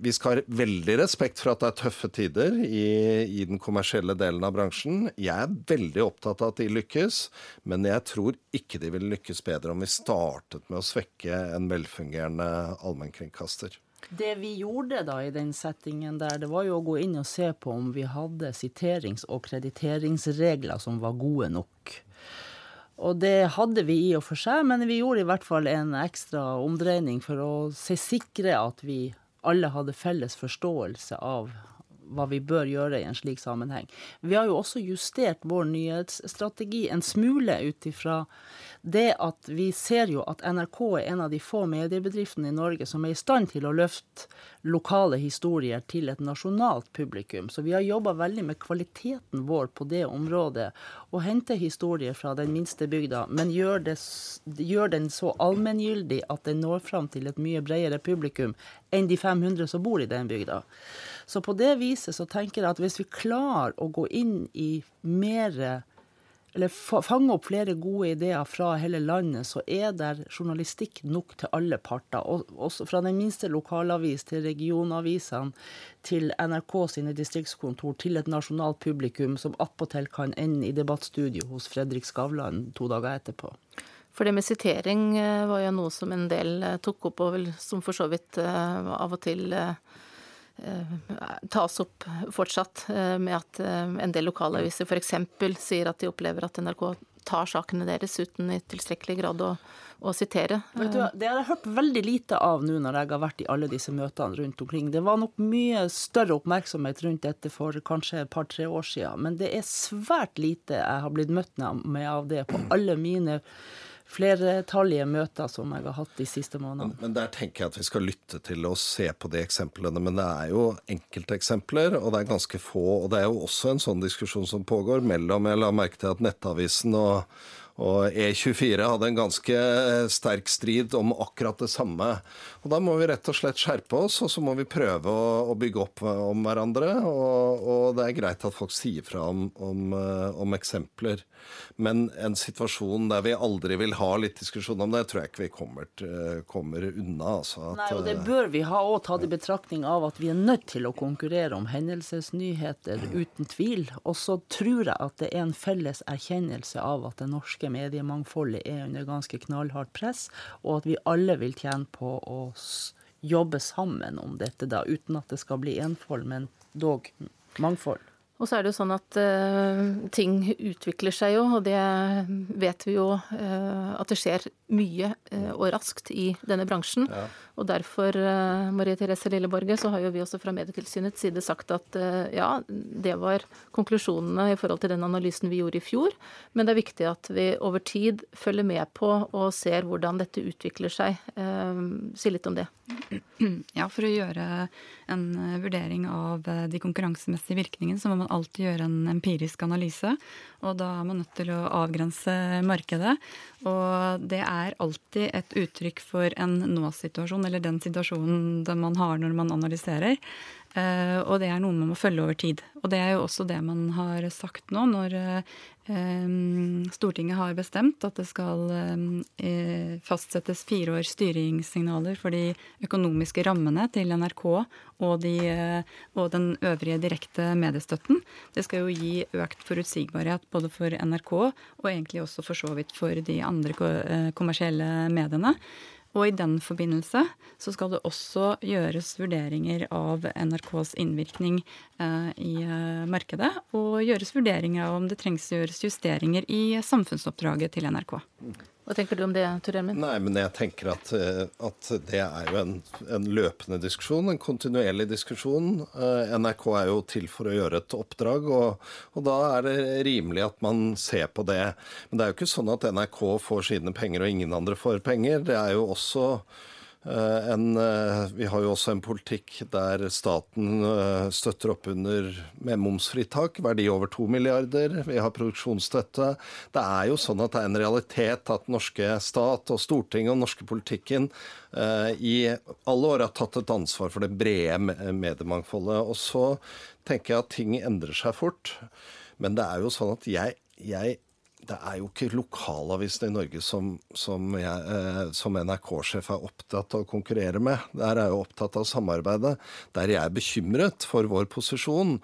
vi 0.00 0.12
skal 0.14 0.38
ha 0.38 0.42
veldig 0.56 0.94
respekt 1.02 1.42
for 1.42 1.52
at 1.52 1.60
det 1.60 1.68
er 1.68 1.80
tøffe 1.82 2.08
tider 2.16 2.54
i, 2.64 2.86
i, 3.26 3.44
den 3.44 3.60
kommersielle 3.60 4.16
delen 4.16 4.46
av 4.46 4.54
bransjen. 4.56 5.10
Jeg 5.20 5.34
er 5.34 5.56
veldig 5.68 6.04
opptatt 6.06 6.40
av 6.40 6.54
at 6.54 6.62
de 6.62 6.70
lykkes, 6.72 7.18
men 7.68 7.84
jeg 7.84 8.06
tror 8.08 8.38
ikke 8.56 8.80
de 8.80 8.92
ville 8.94 9.10
lykkes 9.12 9.44
bedre 9.44 9.74
om 9.74 9.84
vi 9.84 9.90
startet 9.92 10.64
med 10.70 10.80
å 10.80 10.86
svekke 10.86 11.42
en 11.58 11.68
velfungerende 11.68 12.48
allmennkringkaster. 12.80 13.76
Det 14.08 14.32
vi 14.40 14.54
gjorde 14.62 15.02
da 15.04 15.18
i 15.24 15.32
den 15.34 15.52
settingen 15.56 16.16
der, 16.20 16.40
det 16.40 16.48
var 16.48 16.64
jo 16.64 16.78
å 16.78 16.86
gå 16.88 16.98
inn 17.04 17.18
og 17.20 17.28
se 17.28 17.50
på 17.52 17.72
om 17.72 17.92
vi 17.92 18.08
hadde 18.08 18.54
siterings- 18.56 19.28
og 19.28 19.44
krediteringsregler 19.50 20.80
som 20.80 21.04
var 21.04 21.16
gode 21.20 21.52
nok. 21.52 21.98
Og 22.96 23.18
det 23.22 23.56
hadde 23.56 23.82
vi 23.88 23.96
i 24.08 24.14
og 24.16 24.22
for 24.28 24.38
seg, 24.38 24.62
men 24.68 24.86
vi 24.86 25.00
gjorde 25.00 25.24
i 25.24 25.28
hvert 25.28 25.46
fall 25.46 25.66
en 25.70 25.94
ekstra 25.98 26.42
omdreining 26.62 27.20
for 27.24 27.40
å 27.42 27.52
se 27.74 27.96
sikre 27.98 28.54
at 28.54 28.84
vi 28.86 29.08
alle 29.44 29.70
hadde 29.74 29.96
felles 29.96 30.38
forståelse 30.38 31.18
av 31.18 31.50
hva 32.14 32.28
vi 32.30 32.40
bør 32.40 32.70
gjøre 32.70 33.00
i 33.00 33.08
en 33.08 33.18
slik 33.18 33.42
sammenheng. 33.42 33.88
Vi 34.20 34.38
har 34.38 34.48
jo 34.48 34.58
også 34.60 34.82
justert 34.82 35.42
vår 35.42 35.68
nyhetsstrategi 35.72 36.86
en 36.92 37.02
smule 37.02 37.60
ut 37.68 37.90
ifra 37.90 38.24
det 38.86 39.14
at 39.18 39.48
vi 39.48 39.70
ser 39.72 40.10
jo 40.12 40.20
at 40.28 40.42
NRK 40.44 40.80
er 40.98 41.06
en 41.14 41.22
av 41.24 41.30
de 41.32 41.38
få 41.40 41.62
mediebedriftene 41.72 42.50
i 42.50 42.56
Norge 42.56 42.84
som 42.86 43.06
er 43.06 43.14
i 43.14 43.16
stand 43.16 43.48
til 43.54 43.64
å 43.64 43.72
løfte 43.72 44.26
lokale 44.68 45.16
historier 45.22 45.80
til 45.88 46.10
et 46.12 46.20
nasjonalt 46.20 46.90
publikum. 46.92 47.48
Så 47.48 47.64
vi 47.64 47.72
har 47.72 47.80
jobba 47.80 48.12
veldig 48.18 48.44
med 48.44 48.58
kvaliteten 48.60 49.46
vår 49.48 49.72
på 49.72 49.88
det 49.88 50.02
området. 50.04 50.68
Og 51.16 51.24
hente 51.24 51.56
historier 51.56 52.12
fra 52.12 52.34
den 52.36 52.52
minste 52.52 52.84
bygda, 52.84 53.24
men 53.32 53.54
gjør, 53.56 53.80
det, 53.88 53.96
gjør 54.44 54.92
den 54.92 55.08
så 55.08 55.32
allmenngyldig 55.40 56.20
at 56.28 56.44
den 56.44 56.60
når 56.60 56.84
fram 56.84 57.08
til 57.08 57.32
et 57.32 57.40
mye 57.40 57.64
bredere 57.64 58.02
publikum 58.04 58.52
enn 58.92 59.08
de 59.08 59.16
500 59.16 59.72
som 59.72 59.82
bor 59.84 60.04
i 60.04 60.10
den 60.12 60.28
bygda. 60.28 60.60
Så 61.26 61.40
på 61.44 61.54
det 61.56 61.74
viset 61.80 62.16
så 62.16 62.26
tenker 62.28 62.62
jeg 62.62 62.74
at 62.74 62.82
hvis 62.82 63.00
vi 63.00 63.08
klarer 63.08 63.76
å 63.80 63.90
gå 63.92 64.06
inn 64.12 64.44
i 64.52 64.82
mer 65.02 65.84
eller 66.54 66.68
fange 67.02 67.34
opp 67.34 67.48
flere 67.48 67.74
gode 67.74 68.12
ideer 68.12 68.44
fra 68.46 68.76
hele 68.78 69.00
landet, 69.02 69.46
så 69.48 69.58
er 69.66 69.90
det 69.98 70.28
journalistikk 70.28 71.00
nok 71.02 71.34
til 71.40 71.50
alle 71.56 71.80
parter. 71.82 72.22
Og, 72.22 72.46
også 72.54 72.86
fra 72.86 73.00
den 73.02 73.18
minste 73.18 73.50
lokalavis 73.50 74.22
til 74.28 74.44
regionavisene, 74.46 75.50
til 76.06 76.30
NRK 76.38 76.76
sine 76.94 77.14
distriktskontor, 77.16 77.96
til 77.98 78.20
et 78.20 78.30
nasjonalt 78.30 78.78
publikum 78.84 79.34
som 79.40 79.56
attpåtil 79.58 80.06
kan 80.14 80.36
ende 80.38 80.68
i 80.68 80.76
debattstudio 80.76 81.48
hos 81.50 81.66
Fredrik 81.72 82.06
Skavlan 82.06 82.68
to 82.78 82.86
dager 82.92 83.18
etterpå. 83.18 83.50
For 84.14 84.22
det 84.22 84.36
med 84.36 84.46
sitering 84.46 85.16
eh, 85.18 85.42
var 85.50 85.64
jo 85.64 85.74
noe 85.74 85.90
som 85.90 86.14
en 86.14 86.28
del 86.30 86.62
eh, 86.62 86.78
tok 86.78 87.10
opp, 87.10 87.24
og 87.24 87.50
som 87.58 87.82
for 87.82 87.98
så 87.98 88.06
vidt 88.12 88.38
eh, 88.38 88.92
av 88.94 89.16
og 89.16 89.24
til 89.26 89.50
tas 91.50 91.80
opp 91.80 92.04
fortsatt, 92.32 92.86
eh, 92.88 93.18
med 93.18 93.36
at 93.36 93.60
eh, 93.60 93.96
en 94.04 94.12
del 94.12 94.24
lokalaviser 94.24 94.86
f.eks. 94.86 95.14
sier 95.58 95.90
at 95.90 95.98
de 95.98 96.10
opplever 96.10 96.46
at 96.46 96.60
NRK 96.62 96.94
tar 97.24 97.48
sakene 97.48 97.86
deres 97.88 98.18
uten 98.20 98.50
i 98.52 98.60
tilstrekkelig 98.60 99.16
grad 99.18 99.40
å, 99.42 99.54
å 100.04 100.12
sitere. 100.12 100.60
Vet 100.76 100.92
du, 100.92 101.00
det 101.16 101.30
har 101.30 101.40
jeg 101.40 101.48
hørt 101.48 101.68
veldig 101.78 102.02
lite 102.04 102.38
av 102.38 102.64
nå 102.66 102.76
når 102.84 102.98
jeg 103.00 103.10
har 103.14 103.22
vært 103.22 103.40
i 103.40 103.48
alle 103.54 103.70
disse 103.72 103.94
møtene 103.96 104.38
rundt 104.40 104.60
omkring. 104.60 104.90
Det 104.92 105.02
var 105.06 105.18
nok 105.22 105.40
mye 105.40 105.86
større 105.92 106.36
oppmerksomhet 106.36 107.00
rundt 107.06 107.24
dette 107.24 107.52
for 107.52 107.80
kanskje 107.80 108.22
et 108.22 108.32
par-tre 108.34 108.68
år 108.68 108.86
siden, 108.90 109.24
men 109.24 109.40
det 109.40 109.50
er 109.56 109.64
svært 109.66 110.38
lite 110.38 110.78
jeg 110.82 111.06
har 111.06 111.16
blitt 111.16 111.32
møtt 111.32 111.64
med 111.82 112.06
av 112.10 112.28
det 112.30 112.44
på 112.50 112.60
alle 112.74 112.98
mine 113.00 113.40
flertallige 114.04 115.06
møter 115.08 115.48
som 115.50 115.72
jeg 115.74 115.84
har 115.86 115.96
hatt 115.96 116.14
de 116.18 116.26
siste 116.28 116.60
månedene. 116.60 116.96
Men, 117.00 117.16
der 117.16 117.30
tenker 117.34 117.64
jeg 117.64 117.72
at 117.72 117.78
vi 117.80 117.86
skal 117.88 118.06
lytte 118.06 118.40
til 118.44 118.68
og 118.68 118.78
se 118.80 119.08
på 119.16 119.30
de 119.32 119.40
eksemplene. 119.42 120.02
Men 120.02 120.20
det 120.20 120.28
er 120.28 120.52
jo 120.52 120.64
enkelteksempler, 120.92 121.98
og 122.00 122.12
det 122.12 122.22
er 122.22 122.30
ganske 122.34 122.60
få. 122.62 122.84
Og 123.04 123.10
det 123.14 123.22
er 123.22 123.28
jo 123.28 123.44
også 123.48 123.74
en 123.74 123.82
sånn 123.82 124.04
diskusjon 124.04 124.48
som 124.48 124.66
pågår 124.68 125.04
mellom 125.06 125.50
Jeg 125.50 125.60
la 125.60 125.72
merke 125.74 126.00
til 126.00 126.12
at 126.12 126.24
Nettavisen 126.24 126.96
og 126.98 127.24
og 127.82 128.14
E24 128.14 128.86
hadde 128.86 129.08
en 129.08 129.16
ganske 129.18 129.62
sterk 130.12 130.50
strid 130.50 130.94
om 130.94 131.10
akkurat 131.10 131.58
det 131.58 131.70
samme. 131.72 132.06
Og 132.62 132.70
Da 132.70 132.78
må 132.78 132.94
vi 133.00 133.08
rett 133.10 133.26
og 133.28 133.34
slett 133.34 133.58
skjerpe 133.58 133.98
oss, 134.06 134.20
og 134.22 134.30
så 134.30 134.42
må 134.44 134.54
vi 134.54 134.66
prøve 134.68 135.10
å, 135.10 135.50
å 135.50 135.56
bygge 135.58 135.82
opp 135.82 136.04
om 136.06 136.46
hverandre. 136.46 136.92
Og, 137.02 137.64
og, 137.66 137.86
det 137.98 138.06
er 138.06 138.18
greit 138.20 138.46
at 138.46 138.54
folk 138.54 138.70
sier 138.74 139.02
fra 139.02 139.26
om, 139.26 139.48
om, 139.58 139.90
eh, 139.98 140.38
om, 140.38 140.54
eksempler. 140.54 141.24
Men 141.76 142.06
en 142.14 142.38
situasjon 142.38 143.10
der 143.10 143.24
vi 143.26 143.34
aldri 143.34 143.76
vil 143.80 143.96
ha 143.98 144.12
litt 144.22 144.38
diskusjon 144.38 144.80
om 144.80 144.94
det, 144.94 145.02
tror 145.10 145.24
jeg 145.24 145.32
ikke 145.32 145.42
vi 145.42 145.50
kommer, 145.58 145.90
kommer 146.46 146.86
unna. 146.92 147.40
Altså, 147.40 147.72
at, 147.72 147.82
Nei, 147.82 147.90
og 147.98 148.06
det 148.06 148.16
bør 148.24 148.52
vi 148.54 148.62
ha 148.70 148.84
òg 148.86 149.02
tatt 149.10 149.26
i 149.26 149.32
betraktning 149.34 149.82
av 149.88 150.06
at 150.06 150.22
vi 150.22 150.30
er 150.30 150.38
nødt 150.38 150.68
til 150.76 150.86
å 150.86 150.94
konkurrere 150.94 151.58
om 151.58 151.66
hendelsesnyheter, 151.74 153.10
uten 153.10 153.50
tvil. 153.50 153.88
Og 154.06 154.16
så 154.20 154.38
tror 154.46 154.86
jeg 154.86 154.96
at 154.96 155.18
det 155.20 155.34
er 155.34 155.42
en 155.42 155.56
felles 155.58 156.04
erkjennelse 156.06 156.78
av 156.80 157.10
at 157.10 157.18
det 157.20 157.28
norske 157.34 157.63
norske 157.64 157.72
mediemangfoldet 157.72 158.62
er 158.66 158.84
under 158.84 159.04
ganske 159.04 159.38
knallhardt 159.38 159.92
press, 159.92 160.30
og 160.62 160.82
at 160.82 160.86
vi 160.86 160.96
alle 161.06 161.36
vil 161.38 161.54
tjene 161.54 161.86
på 161.90 162.18
å 162.20 162.52
jobbe 163.24 163.60
sammen 163.60 164.18
om 164.18 164.38
dette, 164.38 164.66
da, 164.66 164.84
uten 164.84 165.16
at 165.16 165.28
det 165.30 165.38
skal 165.40 165.58
bli 165.58 165.78
enfold, 165.80 166.26
men 166.26 166.48
dog 166.74 167.08
mangfold. 167.58 168.00
Og 168.42 168.48
så 168.48 168.58
er 168.58 168.64
det 168.64 168.72
jo 168.72 168.76
sånn 168.80 168.90
at 168.92 169.16
uh, 169.16 170.08
ting 170.10 170.42
utvikler 170.52 171.14
seg 171.14 171.36
jo, 171.36 171.44
og 171.54 171.64
det 171.64 171.78
vet 172.58 172.82
vi 172.84 172.96
jo 172.96 173.14
uh, 173.14 173.92
at 173.94 174.10
det 174.10 174.18
skjer 174.18 174.48
mye 174.74 175.12
uh, 175.30 175.52
og 175.54 175.70
raskt 175.72 176.10
i 176.10 176.32
denne 176.42 176.66
bransjen. 176.66 177.06
Ja. 177.08 177.28
Og 177.54 177.66
derfor, 177.68 178.16
eh, 178.16 178.70
Marie 178.74 178.96
Therese 178.98 179.30
Lilleborge, 179.30 179.76
så 179.78 179.90
har 179.92 180.02
jo 180.02 180.10
vi 180.10 180.22
også 180.22 180.40
fra 180.42 180.52
Medietilsynets 180.54 181.20
side 181.22 181.42
sagt 181.44 181.70
at 181.70 181.96
eh, 181.96 182.34
ja, 182.34 182.48
det 182.66 183.14
var 183.20 183.44
konklusjonene 183.74 184.50
i 184.52 184.58
forhold 184.58 184.82
til 184.82 184.90
den 184.94 185.06
analysen 185.06 185.50
vi 185.52 185.60
gjorde 185.62 185.78
i 185.78 185.84
fjor. 185.84 186.16
Men 186.52 186.66
det 186.66 186.74
er 186.74 186.82
viktig 186.82 187.08
at 187.10 187.30
vi 187.30 187.52
over 187.62 187.78
tid 187.78 188.24
følger 188.34 188.66
med 188.66 188.90
på 188.98 189.10
og 189.30 189.52
ser 189.54 189.86
hvordan 189.86 190.18
dette 190.18 190.42
utvikler 190.42 190.90
seg. 190.90 191.20
Eh, 191.38 191.84
si 192.18 192.34
litt 192.34 192.50
om 192.50 192.58
det. 192.58 192.66
Ja, 193.74 193.88
for 193.92 194.06
å 194.06 194.08
gjøre 194.08 194.44
en 195.10 195.24
vurdering 195.60 196.04
av 196.08 196.46
de 196.70 196.78
konkurransemessige 196.80 197.58
virkningene, 197.58 198.00
så 198.00 198.08
må 198.08 198.16
man 198.22 198.30
alltid 198.32 198.68
gjøre 198.68 198.86
en 198.86 199.10
empirisk 199.10 199.64
analyse. 199.66 200.14
Og 200.64 200.78
da 200.80 200.88
er 201.00 201.08
man 201.08 201.20
nødt 201.20 201.34
til 201.36 201.50
å 201.52 201.58
avgrense 201.82 202.34
markedet. 202.64 203.16
Og 203.68 204.24
det 204.24 204.40
er 204.44 204.76
alltid 204.80 205.28
et 205.36 205.56
uttrykk 205.64 206.00
for 206.04 206.36
en 206.40 206.56
nå-situasjon, 206.72 207.43
eller 207.46 207.62
den 207.62 207.80
situasjonen 207.80 208.64
man 208.80 208.96
har 208.96 209.18
når 209.18 209.34
man 209.36 209.52
analyserer. 209.54 210.18
Uh, 210.74 211.20
og 211.30 211.38
det 211.38 211.46
er 211.54 211.60
noe 211.62 211.70
man 211.70 211.92
må 211.92 211.94
følge 211.94 212.24
over 212.24 212.34
tid. 212.34 212.58
Og 212.82 212.90
det 212.90 212.98
er 212.98 213.12
jo 213.14 213.22
også 213.28 213.44
det 213.46 213.60
man 213.62 213.92
har 213.94 214.24
sagt 214.34 214.72
nå, 214.74 214.82
når 214.90 215.14
uh, 215.14 216.32
Stortinget 216.90 217.38
har 217.38 217.54
bestemt 217.54 218.02
at 218.08 218.18
det 218.18 218.24
skal 218.26 218.64
uh, 218.74 219.94
fastsettes 220.02 220.64
fire 220.66 220.96
år 220.98 221.06
styringssignaler 221.06 222.18
for 222.18 222.34
de 222.34 222.56
økonomiske 222.82 223.46
rammene 223.46 223.86
til 223.94 224.10
NRK 224.18 224.44
og, 224.50 225.14
de, 225.22 225.36
og, 226.16 226.26
den 226.34 226.50
øvrige 226.58 226.98
direkte 227.02 227.52
mediestøtten. 227.60 228.22
Det 228.56 228.66
skal 228.66 228.82
jo 228.82 228.98
gi 228.98 229.26
økt 229.44 229.62
forutsigbarhet 229.66 230.42
både 230.54 230.72
for 230.72 230.90
NRK 230.90 231.32
og 231.38 231.90
egentlig 231.90 232.24
også 232.24 232.42
for 232.46 232.58
så 232.58 232.74
vidt 232.74 232.94
for 232.96 233.14
de 233.14 233.42
andre 233.46 233.76
kommersielle 234.34 235.10
mediene. 235.12 235.54
Og 236.14 236.28
i 236.28 236.34
den 236.34 236.58
forbindelse 236.62 237.24
så 237.60 237.72
skal 237.74 237.90
det 237.94 238.02
også 238.06 238.54
gjøres 238.62 239.14
vurderinger 239.18 239.86
av 239.94 240.26
NRKs 240.30 240.94
innvirkning 241.02 241.58
eh, 241.98 242.30
i 242.38 242.54
eh, 242.62 243.02
markedet, 243.10 243.50
og 243.74 243.98
gjøres 244.06 244.34
vurderinger 244.36 244.86
av 244.86 245.00
om 245.00 245.08
det 245.10 245.18
trengs 245.22 245.50
å 245.50 245.58
gjøres 245.62 245.82
justeringer 245.86 246.46
i 246.50 246.78
samfunnsoppdraget 246.82 247.74
til 247.74 247.90
NRK. 247.90 248.18
Hva 248.84 248.92
tenker 248.92 249.16
du 249.16 249.22
om 249.24 249.32
det, 249.32 249.44
Tor 249.64 249.78
Emil? 249.80 249.96
Nei, 249.96 250.16
men 250.20 250.36
jeg 250.36 250.52
tenker 250.58 250.90
at, 250.92 251.12
eh, 251.16 251.46
at 251.64 251.88
det 252.04 252.20
er 252.20 252.50
jo 252.50 252.58
en, 252.60 252.74
en, 253.08 253.28
løpende 253.32 253.78
diskusjon, 253.80 254.28
en 254.28 254.40
kontinuerlig 254.40 255.06
diskusjon. 255.08 255.70
Eh, 255.96 256.34
NRK 256.36 256.66
er 256.82 256.90
jo 256.90 256.98
til 257.08 257.24
for 257.32 257.48
å 257.48 257.54
gjøre 257.54 257.80
et 257.80 257.96
oppdrag, 257.96 258.50
og, 258.52 258.84
og, 259.14 259.24
da 259.24 259.38
er 259.54 259.64
det 259.64 259.78
rimelig 260.10 260.44
at 260.50 260.60
man 260.66 260.84
ser 261.00 261.32
på 261.32 261.46
det. 261.48 261.62
Men 262.10 262.20
det 262.20 262.26
er 262.26 262.32
jo 262.32 262.36
ikke 262.36 262.52
sånn 262.52 262.74
at 262.74 262.84
NRK 262.92 263.22
får 263.46 263.66
sine 263.70 263.96
penger 263.96 264.26
og 264.26 264.36
ingen 264.36 264.52
andre 264.60 264.76
får 264.76 265.00
penger. 265.06 265.46
Det 265.48 265.56
er 265.56 265.72
jo 265.78 265.88
også 265.96 266.28
en, 267.04 267.76
eh, 267.76 268.26
vi 268.32 268.46
har 268.48 268.62
jo 268.64 268.70
også 268.72 268.94
en 268.94 269.02
politikk 269.04 269.58
der 269.72 270.06
staten 270.08 270.84
eh, 270.88 271.26
støtter 271.34 271.74
opp 271.74 271.88
under 271.92 272.30
med 272.64 272.80
momsfritak, 272.80 273.60
verdi 273.64 273.84
over 273.92 274.08
to 274.12 274.24
milliarder. 274.30 275.02
Vi 275.04 275.18
har 275.20 275.34
produksjonsstøtte. 275.36 276.30
Det 276.72 276.84
er 276.84 277.10
jo 277.10 277.18
sånn 277.20 277.42
at 277.44 277.52
det 277.52 277.60
er 277.60 277.68
en 277.68 277.80
realitet 277.82 278.54
at 278.54 278.72
norske 278.72 279.10
stat 279.20 279.74
og 279.74 279.82
Stortinget 279.82 280.32
og 280.32 280.40
norske 280.44 280.64
politikken 280.68 281.28
i 281.74 282.36
alle 282.86 283.08
år 283.10 283.24
har 283.24 283.32
tatt 283.34 283.56
et 283.58 283.70
ansvar 283.74 284.12
for 284.14 284.22
det 284.22 284.36
brede 284.38 284.78
mediemangfoldet. 284.78 286.06
Og 286.06 286.14
så 286.14 286.44
tenker 287.08 287.34
jeg 287.34 287.42
at 287.42 287.50
ting 287.50 287.74
endrer 287.80 288.14
seg 288.14 288.36
fort. 288.38 288.76
Men 289.42 289.58
det 289.58 289.66
er 289.66 289.82
jo 289.82 289.90
sånn 289.90 290.14
at 290.14 290.28
jeg, 290.30 290.54
jeg 290.78 291.18
det 291.68 291.76
er 291.80 291.98
jo 292.00 292.08
ikke 292.10 292.30
lokalavisene 292.34 293.30
i 293.30 293.34
Norge 293.34 293.60
som, 293.64 293.94
som, 294.16 294.54
eh, 294.58 295.20
som 295.36 295.56
NRK-sjef 295.56 296.30
er 296.34 296.44
opptatt 296.48 296.96
av 296.96 297.04
å 297.04 297.08
konkurrere 297.08 297.60
med. 297.62 297.80
Der 297.96 298.18
er 298.18 298.28
jeg 298.28 298.40
opptatt 298.42 298.78
av 298.80 298.86
samarbeidet. 298.88 299.54
Der 299.96 300.12
jeg 300.12 300.20
er 300.20 300.34
bekymret 300.34 301.06
for 301.08 301.28
vår 301.30 301.48
posisjon. 301.52 302.18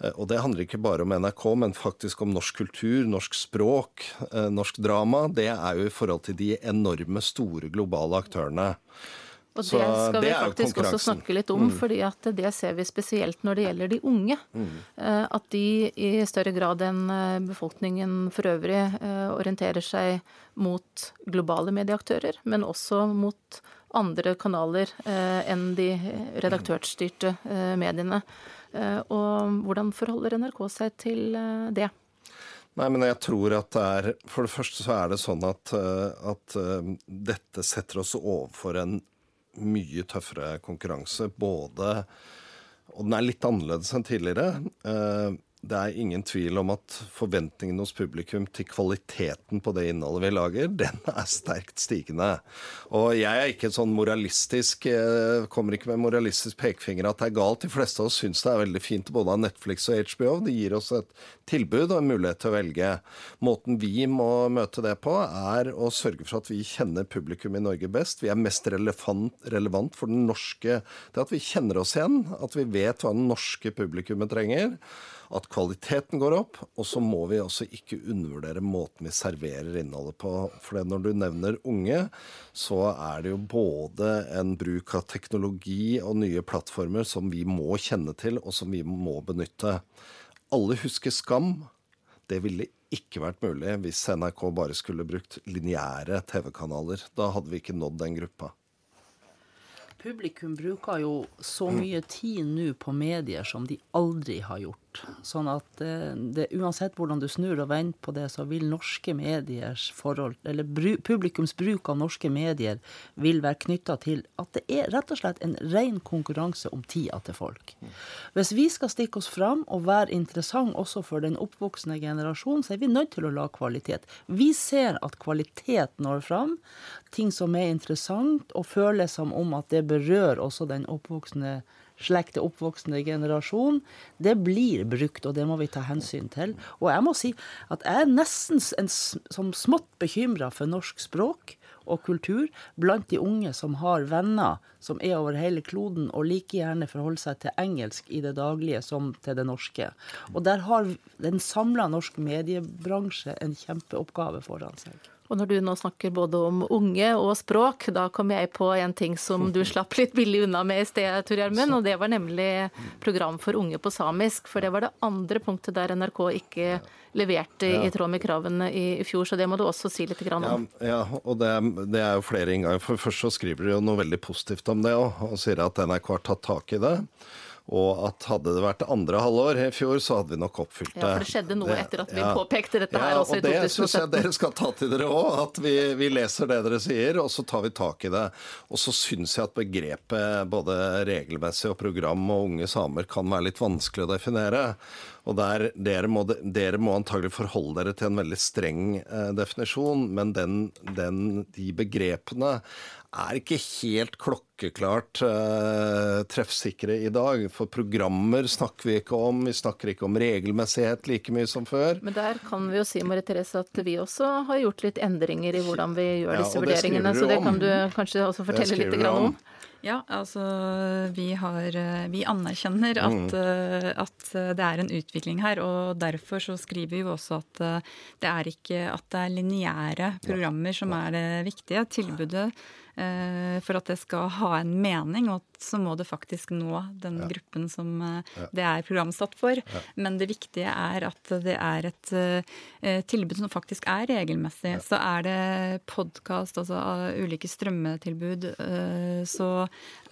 Eh, 0.00 0.12
og 0.14 0.30
det 0.32 0.40
handler 0.42 0.66
ikke 0.66 0.82
bare 0.82 1.06
om 1.06 1.14
NRK, 1.16 1.44
men 1.62 1.76
faktisk 1.76 2.24
om 2.24 2.32
norsk 2.36 2.62
kultur, 2.64 3.04
norsk 3.10 3.36
språk, 3.36 4.06
eh, 4.30 4.48
norsk 4.52 4.80
drama. 4.82 5.26
Det 5.28 5.50
er 5.52 5.80
jo 5.80 5.86
i 5.90 5.94
forhold 5.94 6.26
til 6.28 6.40
de 6.40 6.54
enorme, 6.62 7.22
store 7.24 7.72
globale 7.72 8.22
aktørene. 8.24 8.74
Og 9.56 9.64
det 9.64 10.02
skal 10.12 10.22
vi 10.22 10.32
faktisk 10.34 10.80
også 10.82 10.98
snakke 11.00 11.34
litt 11.36 11.50
om, 11.54 11.66
mm. 11.68 11.74
fordi 11.80 12.00
at 12.04 12.28
det 12.36 12.52
ser 12.54 12.76
vi 12.76 12.84
spesielt 12.86 13.42
når 13.46 13.58
det 13.58 13.66
gjelder 13.66 13.92
de 13.92 14.00
unge. 14.06 14.36
Mm. 14.52 14.66
Eh, 14.96 15.22
at 15.38 15.48
de 15.54 15.64
i 15.96 16.10
større 16.28 16.52
grad 16.56 16.84
enn 16.84 17.06
eh, 17.12 17.38
befolkningen 17.46 18.18
for 18.34 18.50
øvrig 18.52 18.78
eh, 19.00 19.30
orienterer 19.32 19.84
seg 19.84 20.20
mot 20.60 21.08
globale 21.28 21.74
medieaktører, 21.76 22.40
men 22.44 22.64
også 22.64 23.06
mot 23.12 23.60
andre 23.96 24.34
kanaler 24.36 24.90
enn 25.06 25.70
de 25.76 25.86
redaktørstyrte 26.42 27.30
mediene. 27.80 28.18
Og 29.14 29.60
hvordan 29.64 29.92
forholder 29.94 30.36
NRK 30.40 30.58
seg 30.72 30.96
til 31.00 31.36
det? 31.76 31.86
Nei, 32.76 32.88
men 32.92 33.06
jeg 33.06 33.18
tror 33.24 33.54
at 33.56 33.70
det 33.72 33.84
er 33.84 34.08
For 34.28 34.44
det 34.44 34.52
første 34.52 34.84
så 34.84 34.96
er 34.96 35.12
det 35.14 35.20
sånn 35.22 35.44
at, 35.48 35.72
at 35.72 36.58
dette 37.06 37.64
setter 37.64 38.02
oss 38.02 38.16
overfor 38.18 38.80
en 38.82 38.98
mye 39.62 40.04
tøffere 40.08 40.56
konkurranse. 40.64 41.30
Både 41.32 42.04
Og 42.96 43.04
den 43.04 43.16
er 43.16 43.24
litt 43.26 43.44
annerledes 43.44 43.92
enn 43.96 44.06
tidligere. 44.06 44.60
Det 45.64 45.74
er 45.74 45.96
ingen 45.98 46.20
tvil 46.22 46.60
om 46.60 46.68
at 46.74 46.94
forventningen 47.16 47.80
hos 47.80 47.90
publikum 47.96 48.44
til 48.54 48.68
kvaliteten 48.68 49.62
på 49.64 49.72
det 49.74 49.86
innholdet 49.90 50.26
vi 50.26 50.30
lager, 50.36 50.68
den 50.82 51.00
er 51.10 51.26
sterkt 51.26 51.80
stigende. 51.82 52.28
Og 52.94 53.16
jeg 53.16 53.40
er 53.40 53.50
ikke 53.50 53.72
sånn 53.74 53.94
moralistisk 53.96 54.86
eh, 54.90 55.48
kommer 55.50 55.74
ikke 55.74 55.90
med 55.90 56.04
moralistisk 56.04 56.60
pekefinger 56.60 57.08
at 57.08 57.18
det 57.18 57.30
er 57.30 57.38
galt. 57.40 57.64
De 57.64 57.72
fleste 57.72 58.04
av 58.04 58.10
oss 58.10 58.20
syns 58.20 58.44
det 58.44 58.52
er 58.52 58.62
veldig 58.62 58.84
fint 58.84 59.10
både 59.16 59.34
av 59.34 59.42
Netflix 59.46 59.88
og 59.90 60.12
HBO. 60.12 60.36
Det 60.46 60.54
gir 60.54 60.76
oss 60.76 60.92
et 60.94 61.10
tilbud 61.50 61.88
og 61.88 61.98
en 61.98 62.12
mulighet 62.12 62.42
til 62.44 62.52
å 62.52 62.56
velge. 62.58 62.92
Måten 63.48 63.80
vi 63.82 64.06
må 64.12 64.30
møte 64.52 64.84
det 64.86 64.94
på, 65.02 65.16
er 65.24 65.72
å 65.72 65.90
sørge 65.94 66.28
for 66.28 66.44
at 66.44 66.52
vi 66.52 66.60
kjenner 66.68 67.08
publikum 67.08 67.58
i 67.58 67.64
Norge 67.64 67.90
best. 67.90 68.22
Vi 68.22 68.30
er 68.30 68.38
mest 68.38 68.68
relevant, 68.70 69.34
relevant 69.56 69.98
for 69.98 70.12
den 70.12 70.28
norske 70.28 70.78
Det 70.84 71.20
at 71.22 71.32
vi 71.32 71.42
kjenner 71.42 71.80
oss 71.80 71.96
igjen, 71.96 72.22
at 72.38 72.54
vi 72.54 72.68
vet 72.76 73.02
hva 73.02 73.16
den 73.16 73.26
norske 73.32 73.72
publikummet 73.74 74.30
trenger 74.30 74.76
at 75.34 75.48
kvaliteten 75.52 76.20
går 76.22 76.36
opp. 76.36 76.60
Og 76.76 76.86
så 76.88 77.02
må 77.02 77.24
vi 77.30 77.40
også 77.42 77.66
ikke 77.66 77.98
undervurdere 78.04 78.62
måten 78.64 79.08
vi 79.08 79.14
serverer 79.14 79.80
innholdet 79.80 80.18
på. 80.22 80.34
For 80.62 80.82
når 80.82 81.06
du 81.06 81.10
nevner 81.16 81.58
unge, 81.66 82.04
så 82.56 82.82
er 82.92 83.24
det 83.24 83.34
jo 83.34 83.40
både 83.56 84.12
en 84.38 84.54
bruk 84.60 84.94
av 84.98 85.06
teknologi 85.10 85.96
og 86.02 86.20
nye 86.22 86.44
plattformer 86.46 87.06
som 87.08 87.30
vi 87.32 87.44
må 87.48 87.78
kjenne 87.80 88.14
til, 88.18 88.40
og 88.42 88.54
som 88.54 88.72
vi 88.74 88.84
må 88.86 89.18
benytte. 89.26 89.80
Alle 90.54 90.78
husker 90.82 91.14
Skam. 91.14 91.54
Det 92.26 92.40
ville 92.42 92.68
ikke 92.94 93.22
vært 93.22 93.42
mulig 93.42 93.74
hvis 93.82 94.04
NRK 94.14 94.46
bare 94.54 94.76
skulle 94.78 95.06
brukt 95.06 95.40
lineære 95.50 96.22
TV-kanaler. 96.30 97.02
Da 97.18 97.32
hadde 97.34 97.50
vi 97.50 97.60
ikke 97.62 97.76
nådd 97.76 97.98
den 98.02 98.16
gruppa. 98.18 98.52
Publikum 100.06 100.54
bruker 100.54 101.00
jo 101.02 101.12
så 101.42 101.66
mye 101.74 101.98
tid 102.06 102.44
nå 102.46 102.68
på 102.78 102.92
medier 102.94 103.46
som 103.48 103.64
de 103.66 103.78
aldri 103.96 104.38
har 104.44 104.60
gjort. 104.62 104.85
Sånn 105.26 105.48
at 105.50 105.82
eh, 105.84 106.12
det, 106.36 106.48
uansett 106.56 106.96
hvordan 106.98 107.20
du 107.22 107.28
snur 107.30 107.58
og 107.62 107.70
vender 107.70 107.98
på 108.04 108.14
det, 108.16 108.28
så 108.32 108.46
vil 108.48 108.66
norske 108.70 109.14
mediers 109.16 109.88
forhold, 109.96 110.36
eller 110.46 110.66
bru, 110.66 110.94
publikums 111.04 111.54
bruk 111.56 111.90
av 111.92 112.00
norske 112.00 112.30
medier, 112.32 112.80
vil 113.14 113.42
være 113.44 113.60
knytta 113.66 113.98
til 114.02 114.24
at 114.40 114.52
det 114.56 114.64
er 114.72 114.90
rett 114.94 115.12
og 115.12 115.20
slett 115.20 115.42
en 115.44 115.56
ren 115.72 116.00
konkurranse 116.00 116.70
om 116.74 116.84
tida 116.86 117.20
til 117.26 117.36
folk. 117.38 117.74
Hvis 118.36 118.52
vi 118.56 118.68
skal 118.72 118.92
stikke 118.92 119.20
oss 119.20 119.30
fram 119.32 119.64
og 119.66 119.86
være 119.88 120.14
interessant 120.14 120.76
også 120.76 121.02
for 121.06 121.24
den 121.24 121.38
oppvoksende 121.40 121.98
generasjonen, 122.02 122.64
så 122.66 122.76
er 122.76 122.82
vi 122.82 122.90
nødt 122.92 123.14
til 123.16 123.28
å 123.28 123.34
la 123.34 123.48
kvalitet. 123.52 124.06
Vi 124.26 124.52
ser 124.56 125.00
at 125.02 125.18
kvalitet 125.22 125.96
når 126.02 126.24
fram. 126.26 126.56
Ting 127.14 127.32
som 127.32 127.54
er 127.56 127.70
interessant, 127.72 128.52
og 128.54 128.66
føles 128.68 129.16
som 129.18 129.32
om 129.36 129.54
at 129.56 129.70
det 129.72 129.86
berører 129.88 130.42
også 130.42 130.68
den 130.70 130.86
oppvoksende 130.90 131.60
slekte 132.00 132.42
oppvoksende 132.44 133.02
generasjon, 133.06 133.80
det 134.22 134.36
blir 134.44 134.84
brukt, 134.88 135.26
og 135.26 135.36
det 135.36 135.46
må 135.48 135.58
vi 135.60 135.70
ta 135.72 135.84
hensyn 135.86 136.28
til. 136.32 136.56
Og 136.80 136.90
jeg 136.92 137.04
må 137.06 137.14
si 137.16 137.32
at 137.72 137.84
jeg 137.86 138.06
er 138.06 138.10
nesten 138.10 138.60
en, 138.80 138.90
som 138.90 139.54
smått 139.56 139.88
bekymra 140.02 140.50
for 140.54 140.68
norsk 140.70 141.00
språk 141.02 141.56
og 141.86 142.02
kultur 142.06 142.48
blant 142.80 143.08
de 143.12 143.20
unge 143.22 143.52
som 143.54 143.78
har 143.82 144.06
venner 144.10 144.58
som 144.82 145.00
er 145.02 145.16
over 145.18 145.38
hele 145.38 145.62
kloden, 145.66 146.10
og 146.14 146.28
like 146.28 146.58
gjerne 146.58 146.88
forholder 146.90 147.22
seg 147.22 147.42
til 147.42 147.58
engelsk 147.62 148.10
i 148.10 148.22
det 148.24 148.36
daglige 148.38 148.82
som 148.84 149.12
til 149.24 149.38
det 149.38 149.46
norske. 149.48 149.90
Og 150.34 150.42
der 150.46 150.64
har 150.66 150.90
den 151.22 151.42
samla 151.42 151.88
norsk 151.90 152.18
mediebransje 152.22 153.36
en 153.42 153.56
kjempeoppgave 153.58 154.42
foran 154.46 154.78
seg. 154.82 155.15
Og 155.28 155.38
når 155.40 155.50
du 155.50 155.56
nå 155.64 155.74
snakker 155.78 156.12
både 156.14 156.40
om 156.48 156.62
unge 156.70 157.12
og 157.18 157.32
språk, 157.38 157.88
da 157.94 158.06
kom 158.14 158.30
jeg 158.34 158.50
på 158.54 158.70
en 158.76 158.94
ting 158.96 159.16
som 159.20 159.48
du 159.52 159.62
slapp 159.68 159.96
litt 159.98 160.14
billig 160.16 160.44
unna 160.46 160.62
med 160.66 160.84
i 160.84 160.88
sted, 160.88 161.26
Tor 161.26 161.42
Gjermund, 161.42 161.78
og 161.78 161.86
det 161.86 161.96
var 162.00 162.12
nemlig 162.12 162.50
program 163.02 163.40
for 163.42 163.58
unge 163.58 163.80
på 163.82 163.92
samisk. 163.94 164.50
For 164.50 164.64
det 164.64 164.72
var 164.74 164.86
det 164.86 164.94
andre 165.06 165.42
punktet 165.42 165.76
der 165.76 165.96
NRK 165.96 166.22
ikke 166.40 166.78
leverte 167.16 167.70
ja. 167.70 167.80
i 167.86 167.90
tråd 167.90 168.12
med 168.12 168.20
kravene 168.22 168.68
i 168.72 169.04
fjor, 169.08 169.24
så 169.24 169.38
det 169.40 169.46
må 169.48 169.56
du 169.56 169.64
også 169.64 169.88
si 169.92 170.04
litt 170.08 170.20
om. 170.36 170.44
Ja, 170.44 170.86
ja 170.90 171.00
og 171.22 171.38
det 171.40 171.52
det 171.88 172.02
er, 172.02 172.18
jo 172.18 172.24
flere 172.26 172.52
innganger. 172.52 172.82
For 172.82 173.00
først 173.00 173.24
så 173.24 173.32
skriver 173.32 173.66
de 173.66 173.76
jo 173.76 173.82
noe 173.84 174.02
veldig 174.02 174.20
positivt 174.22 174.68
om 174.72 174.84
det 174.84 174.94
òg, 174.96 175.24
og 175.30 175.40
sier 175.40 175.62
at 175.64 175.80
NRK 175.80 176.12
har 176.12 176.24
tatt 176.28 176.44
tak 176.44 176.76
i 176.76 176.82
det. 176.82 176.96
Og 177.74 178.04
at 178.06 178.28
hadde 178.30 178.52
det 178.54 178.62
vært 178.62 178.84
andre 178.86 179.18
halvår 179.18 179.58
i 179.64 179.70
fjor, 179.74 179.98
så 180.02 180.20
hadde 180.20 180.36
vi 180.36 180.38
nok 180.38 180.60
oppfylt 180.62 180.92
det. 180.94 181.00
Ja, 181.02 181.08
For 181.16 181.24
det 181.24 181.30
skjedde 181.32 181.56
noe 181.58 181.72
det, 181.72 181.78
etter 181.82 182.02
at 182.04 182.12
vi 182.14 182.22
ja, 182.22 182.28
påpekte 182.36 182.82
dette 182.84 183.00
her 183.02 183.18
også 183.18 183.40
i 183.40 183.42
2017. 183.42 183.50
Ja, 183.50 183.58
og 183.58 183.66
det 183.66 183.72
syns 183.74 183.96
jeg 183.98 184.10
dere 184.12 184.30
skal 184.36 184.54
ta 184.60 184.70
til 184.78 184.92
dere 184.92 185.08
òg. 185.10 185.30
At 185.42 185.58
vi, 185.64 185.74
vi, 185.98 186.10
leser 186.14 186.52
det 186.52 186.60
dere 186.68 186.78
sier, 186.84 187.18
og 187.18 187.26
så 187.34 187.42
tar 187.42 187.64
vi 187.66 187.72
tak 187.74 188.06
i 188.06 188.12
det. 188.14 188.22
Og 188.70 188.78
så 188.78 188.94
syns 188.94 189.34
jeg 189.34 189.48
at 189.48 189.58
begrepet 189.58 190.52
både 190.52 190.78
regelmessig 191.10 191.72
og 191.72 191.78
program 191.82 192.22
og 192.30 192.52
unge 192.52 192.70
samer 192.70 193.10
kan 193.10 193.34
være 193.34 193.48
litt 193.48 193.62
vanskelig 193.62 194.06
å 194.06 194.12
definere. 194.14 194.62
Og 195.26 195.34
der, 195.40 195.72
dere, 195.74 196.06
må, 196.06 196.22
dere 196.22 196.78
må 196.78 196.94
antagelig 196.94 197.32
forholde 197.34 197.80
dere 197.80 197.96
til 197.98 198.12
en 198.12 198.20
veldig 198.22 198.38
streng 198.38 198.82
eh, 199.00 199.32
definisjon, 199.34 200.06
men 200.14 200.30
den, 200.36 200.60
den, 200.94 201.18
de 201.56 201.72
begrepene 201.74 202.60
er 203.14 203.38
ikke 203.38 203.58
helt 203.60 204.16
klokkeklart 204.20 205.20
uh, 205.24 206.22
treffsikre 206.30 206.98
i 207.06 207.10
dag. 207.12 207.46
For 207.52 207.70
programmer 207.70 208.48
snakker 208.50 208.90
vi 208.90 208.98
ikke 209.00 209.18
om, 209.28 209.44
vi 209.46 209.54
snakker 209.56 209.92
ikke 209.92 210.06
om 210.08 210.18
regelmessighet 210.20 211.08
like 211.10 211.34
mye 211.34 211.48
som 211.50 211.66
før. 211.68 212.00
Men 212.06 212.16
der 212.16 212.40
kan 212.46 212.68
vi 212.72 212.80
jo 212.80 212.86
si 212.88 213.02
Marie 213.06 213.26
Therese, 213.26 213.62
at 213.64 213.82
vi 213.86 213.98
også 214.02 214.30
har 214.50 214.62
gjort 214.64 214.86
litt 214.86 215.02
endringer 215.02 215.58
i 215.58 215.64
hvordan 215.66 215.96
vi 215.96 216.08
gjør 216.24 216.34
ja, 216.34 216.40
disse 216.42 216.62
vurderingene. 216.64 217.14
Så 217.16 217.30
det 217.30 217.42
kan 217.44 217.60
du 217.62 217.70
kanskje 217.96 218.26
også 218.26 218.48
fortelle 218.48 218.80
litt 218.82 218.98
om. 219.02 219.30
om. 219.30 219.38
Ja, 219.86 220.00
altså 220.10 220.42
vi, 221.14 221.28
har, 221.38 221.76
vi 222.10 222.24
anerkjenner 222.26 222.98
at, 222.98 223.12
mm. 223.14 223.36
Eh, 223.38 223.90
at, 224.02 224.24
det 224.58 224.64
er 224.66 224.82
en 224.82 224.90
utvikling 224.90 225.42
her. 225.44 225.60
Og 225.62 226.00
derfor 226.00 226.42
så 226.42 226.56
skriver 226.58 226.90
vi 226.90 227.04
jo 227.04 227.12
også 227.14 227.38
at 227.38 227.62
eh, 227.62 227.92
det 228.24 228.32
er 228.32 228.50
ikke 228.50 228.80
at 228.90 229.06
det 229.14 229.22
er 229.22 229.36
lineære 229.36 230.10
programmer 230.26 230.74
som 230.74 230.96
er 230.96 231.14
det 231.14 231.28
viktige. 231.52 231.86
Tilbudet 232.00 232.48
Eh, 232.96 233.60
for 233.60 233.76
at 233.76 233.90
det 233.90 233.98
skal 234.00 234.30
ha 234.38 234.54
en 234.62 234.70
mening, 234.80 235.26
og 235.28 235.42
så 235.62 235.78
må 235.80 235.94
det 235.98 236.06
faktisk 236.08 236.52
nå 236.54 236.80
den 237.02 237.20
ja. 237.22 237.28
gruppen 237.30 237.66
som 237.72 237.90
eh, 238.02 238.34
det 238.56 238.64
er 238.66 238.84
programsatt 238.86 239.36
for. 239.38 239.58
Ja. 239.58 239.82
Men 239.96 240.18
det 240.20 240.28
viktige 240.30 240.72
er 240.72 241.06
at 241.08 241.32
det 241.44 241.56
er 241.56 241.88
et 241.90 242.12
uh, 242.14 243.00
tilbud 243.08 243.36
som 243.38 243.52
faktisk 243.52 243.86
er 243.90 244.06
regelmessig. 244.10 244.76
Så 244.84 244.98
er 244.98 245.26
det 245.26 245.38
podkast, 245.90 246.58
altså 246.60 246.80
ulike 247.18 247.48
strømmetilbud, 247.50 248.48
uh, 248.58 249.22
så 249.28 249.50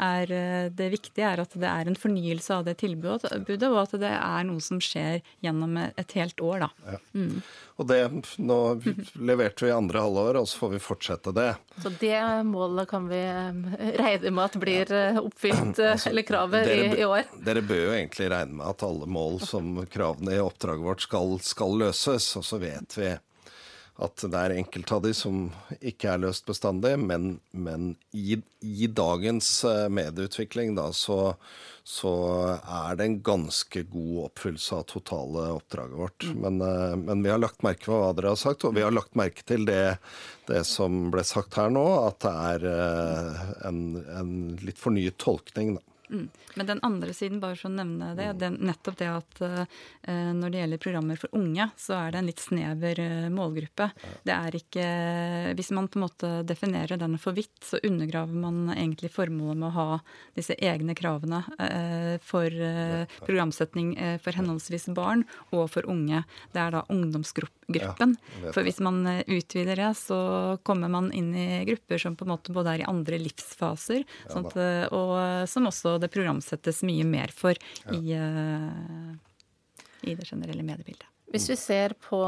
er 0.03 0.35
det 0.75 0.91
viktige 0.95 1.29
er 1.29 1.43
at 1.45 1.55
det 1.59 1.69
er 1.71 1.91
en 1.91 1.99
fornyelse 1.99 2.55
av 2.55 2.65
det 2.69 2.79
tilbudet, 2.83 3.69
og 3.69 3.81
at 3.85 3.97
det 4.01 4.13
er 4.15 4.49
noe 4.49 4.63
som 4.65 4.81
skjer 4.83 5.23
gjennom 5.45 5.79
et 5.85 6.17
helt 6.19 6.41
år, 6.45 6.67
da. 6.67 6.99
Mm. 7.15 7.41
Og 7.77 7.87
det, 7.91 8.01
nå 8.39 8.59
leverte 9.19 9.67
vi 9.67 9.73
andre 9.75 10.05
halvår, 10.05 10.37
og 10.39 10.47
så 10.47 10.61
får 10.61 10.71
vi 10.77 10.79
fortsette 10.83 11.33
det. 11.35 11.49
Så 11.83 11.91
det 11.99 12.21
målet 12.47 12.87
kan 12.91 13.09
vi 13.11 13.19
eh, 13.19 13.97
regne 13.99 14.31
med 14.31 14.45
at 14.45 14.59
blir 14.63 14.93
eh, 14.95 15.19
oppfylt, 15.19 15.81
eh, 15.83 15.95
altså, 15.97 16.13
eller 16.13 16.27
kravet, 16.29 16.69
dere, 16.71 16.85
i, 16.87 17.01
i, 17.03 17.09
år? 17.09 17.33
Dere 17.43 17.65
bør 17.67 17.83
jo 17.89 17.97
egentlig 17.97 18.31
regne 18.31 18.61
med 18.61 18.71
at 18.71 18.87
alle 18.87 19.11
mål 19.11 19.41
som 19.43 19.81
kravene 19.91 20.37
i 20.37 20.43
oppdraget 20.45 20.87
vårt 20.87 21.03
skal, 21.03 21.35
skal 21.43 21.75
løses. 21.83 22.29
Og 22.39 22.47
så 22.47 22.63
vet 22.63 22.99
vi 23.01 23.11
at 24.03 24.25
det 24.27 24.39
er 24.39 24.57
enkelte 24.57 24.97
av 24.97 25.05
de 25.05 25.13
som 25.15 25.45
ikke 25.79 26.09
er 26.11 26.23
løst 26.25 26.49
bestandig, 26.49 26.97
men, 26.99 27.37
men 27.55 27.93
i, 28.11 28.41
i, 28.59 28.89
dagens 28.91 29.51
eh, 29.69 29.87
medieutvikling 29.87 30.73
da, 30.75 30.89
så, 30.91 31.37
så, 31.87 32.15
er 32.59 32.99
det 32.99 33.07
en 33.07 33.21
ganske 33.29 33.85
god 33.93 34.17
oppfyllelse 34.25 34.81
av 34.81 34.89
totale 34.91 35.47
oppdraget 35.55 36.01
vårt. 36.01 36.27
Mm. 36.27 36.43
Men, 36.43 36.61
eh, 36.67 36.97
men, 37.05 37.23
vi 37.23 37.31
har 37.31 37.39
lagt 37.39 37.63
merke 37.63 37.87
til 37.87 37.95
hva 37.95 38.11
dere 38.19 38.35
har 38.35 38.43
sagt, 38.43 38.67
og 38.67 38.75
vi 38.75 38.83
har 38.83 38.95
lagt 38.95 39.15
merke 39.19 39.47
til 39.47 39.69
det, 39.71 39.97
det 40.51 40.65
som 40.67 41.13
ble 41.15 41.23
sagt 41.29 41.55
her 41.61 41.71
nå, 41.71 41.87
at 42.03 42.19
det 42.27 42.37
er 42.51 42.69
eh, 42.75 43.43
en, 43.71 43.83
en 44.19 44.37
litt 44.67 44.83
fornyet 44.83 45.21
tolkning. 45.23 45.77
da. 45.79 45.94
Mm. 46.11 46.29
Men 46.55 46.67
den 46.67 46.81
andre 46.83 47.15
siden, 47.15 47.41
bare 47.41 47.57
for 47.57 47.71
å 47.71 47.75
nevne 47.75 48.13
det, 48.19 48.29
det 48.39 48.49
er 48.49 48.59
nettopp 48.69 48.99
det 49.01 49.09
at 49.09 49.41
uh, 49.41 49.65
når 50.37 50.53
det 50.53 50.61
gjelder 50.61 50.83
programmer 50.83 51.21
for 51.21 51.37
unge, 51.39 51.67
så 51.81 51.97
er 51.99 52.13
det 52.13 52.21
en 52.21 52.29
litt 52.29 52.43
snever 52.43 53.01
uh, 53.01 53.29
målgruppe. 53.33 53.89
Det 54.27 54.35
er 54.35 54.59
ikke 54.59 54.85
Hvis 55.57 55.71
man 55.75 55.89
på 55.89 55.99
en 55.99 56.05
måte 56.05 56.31
definerer 56.47 57.01
den 57.01 57.17
for 57.21 57.37
vidt, 57.37 57.57
så 57.65 57.81
undergraver 57.83 58.37
man 58.37 58.69
egentlig 58.75 59.13
formålet 59.15 59.61
med 59.63 59.69
å 59.71 59.75
ha 59.79 59.89
disse 60.37 60.57
egne 60.61 60.97
kravene 60.99 61.43
uh, 61.57 62.15
for 62.25 62.51
programsetning 63.25 63.95
for 64.23 64.37
henholdsvis 64.37 64.87
barn 64.95 65.25
og 65.55 65.69
for 65.73 65.87
unge. 65.91 66.23
Det 66.53 66.61
er 66.61 66.75
da 66.75 66.85
ungdomsgruppen. 66.93 67.55
Ja, 67.73 68.53
for 68.53 68.61
hvis 68.67 68.81
man 68.85 69.01
utvider 69.07 69.79
det, 69.81 69.91
så 69.97 70.19
kommer 70.67 70.91
man 70.93 71.09
inn 71.17 71.31
i 71.33 71.63
grupper 71.65 72.01
som 72.03 72.17
på 72.17 72.27
en 72.27 72.35
måte 72.35 72.53
både 72.53 72.75
er 72.75 72.83
i 72.85 72.89
andre 72.89 73.17
livsfaser, 73.23 74.03
ja, 74.05 74.33
sånt, 74.35 74.59
og 74.93 75.15
som 75.49 75.71
også 75.71 75.94
det 76.03 76.11
programsettes 76.15 76.83
mye 76.87 77.07
mer 77.09 77.33
for 77.35 77.59
i, 77.93 78.15
uh, 78.15 79.11
i, 80.03 80.15
det 80.15 80.27
generelle 80.29 80.65
mediebildet. 80.67 81.09
Hvis 81.35 81.49
vi 81.51 81.57
ser 81.59 81.95
på 81.99 82.21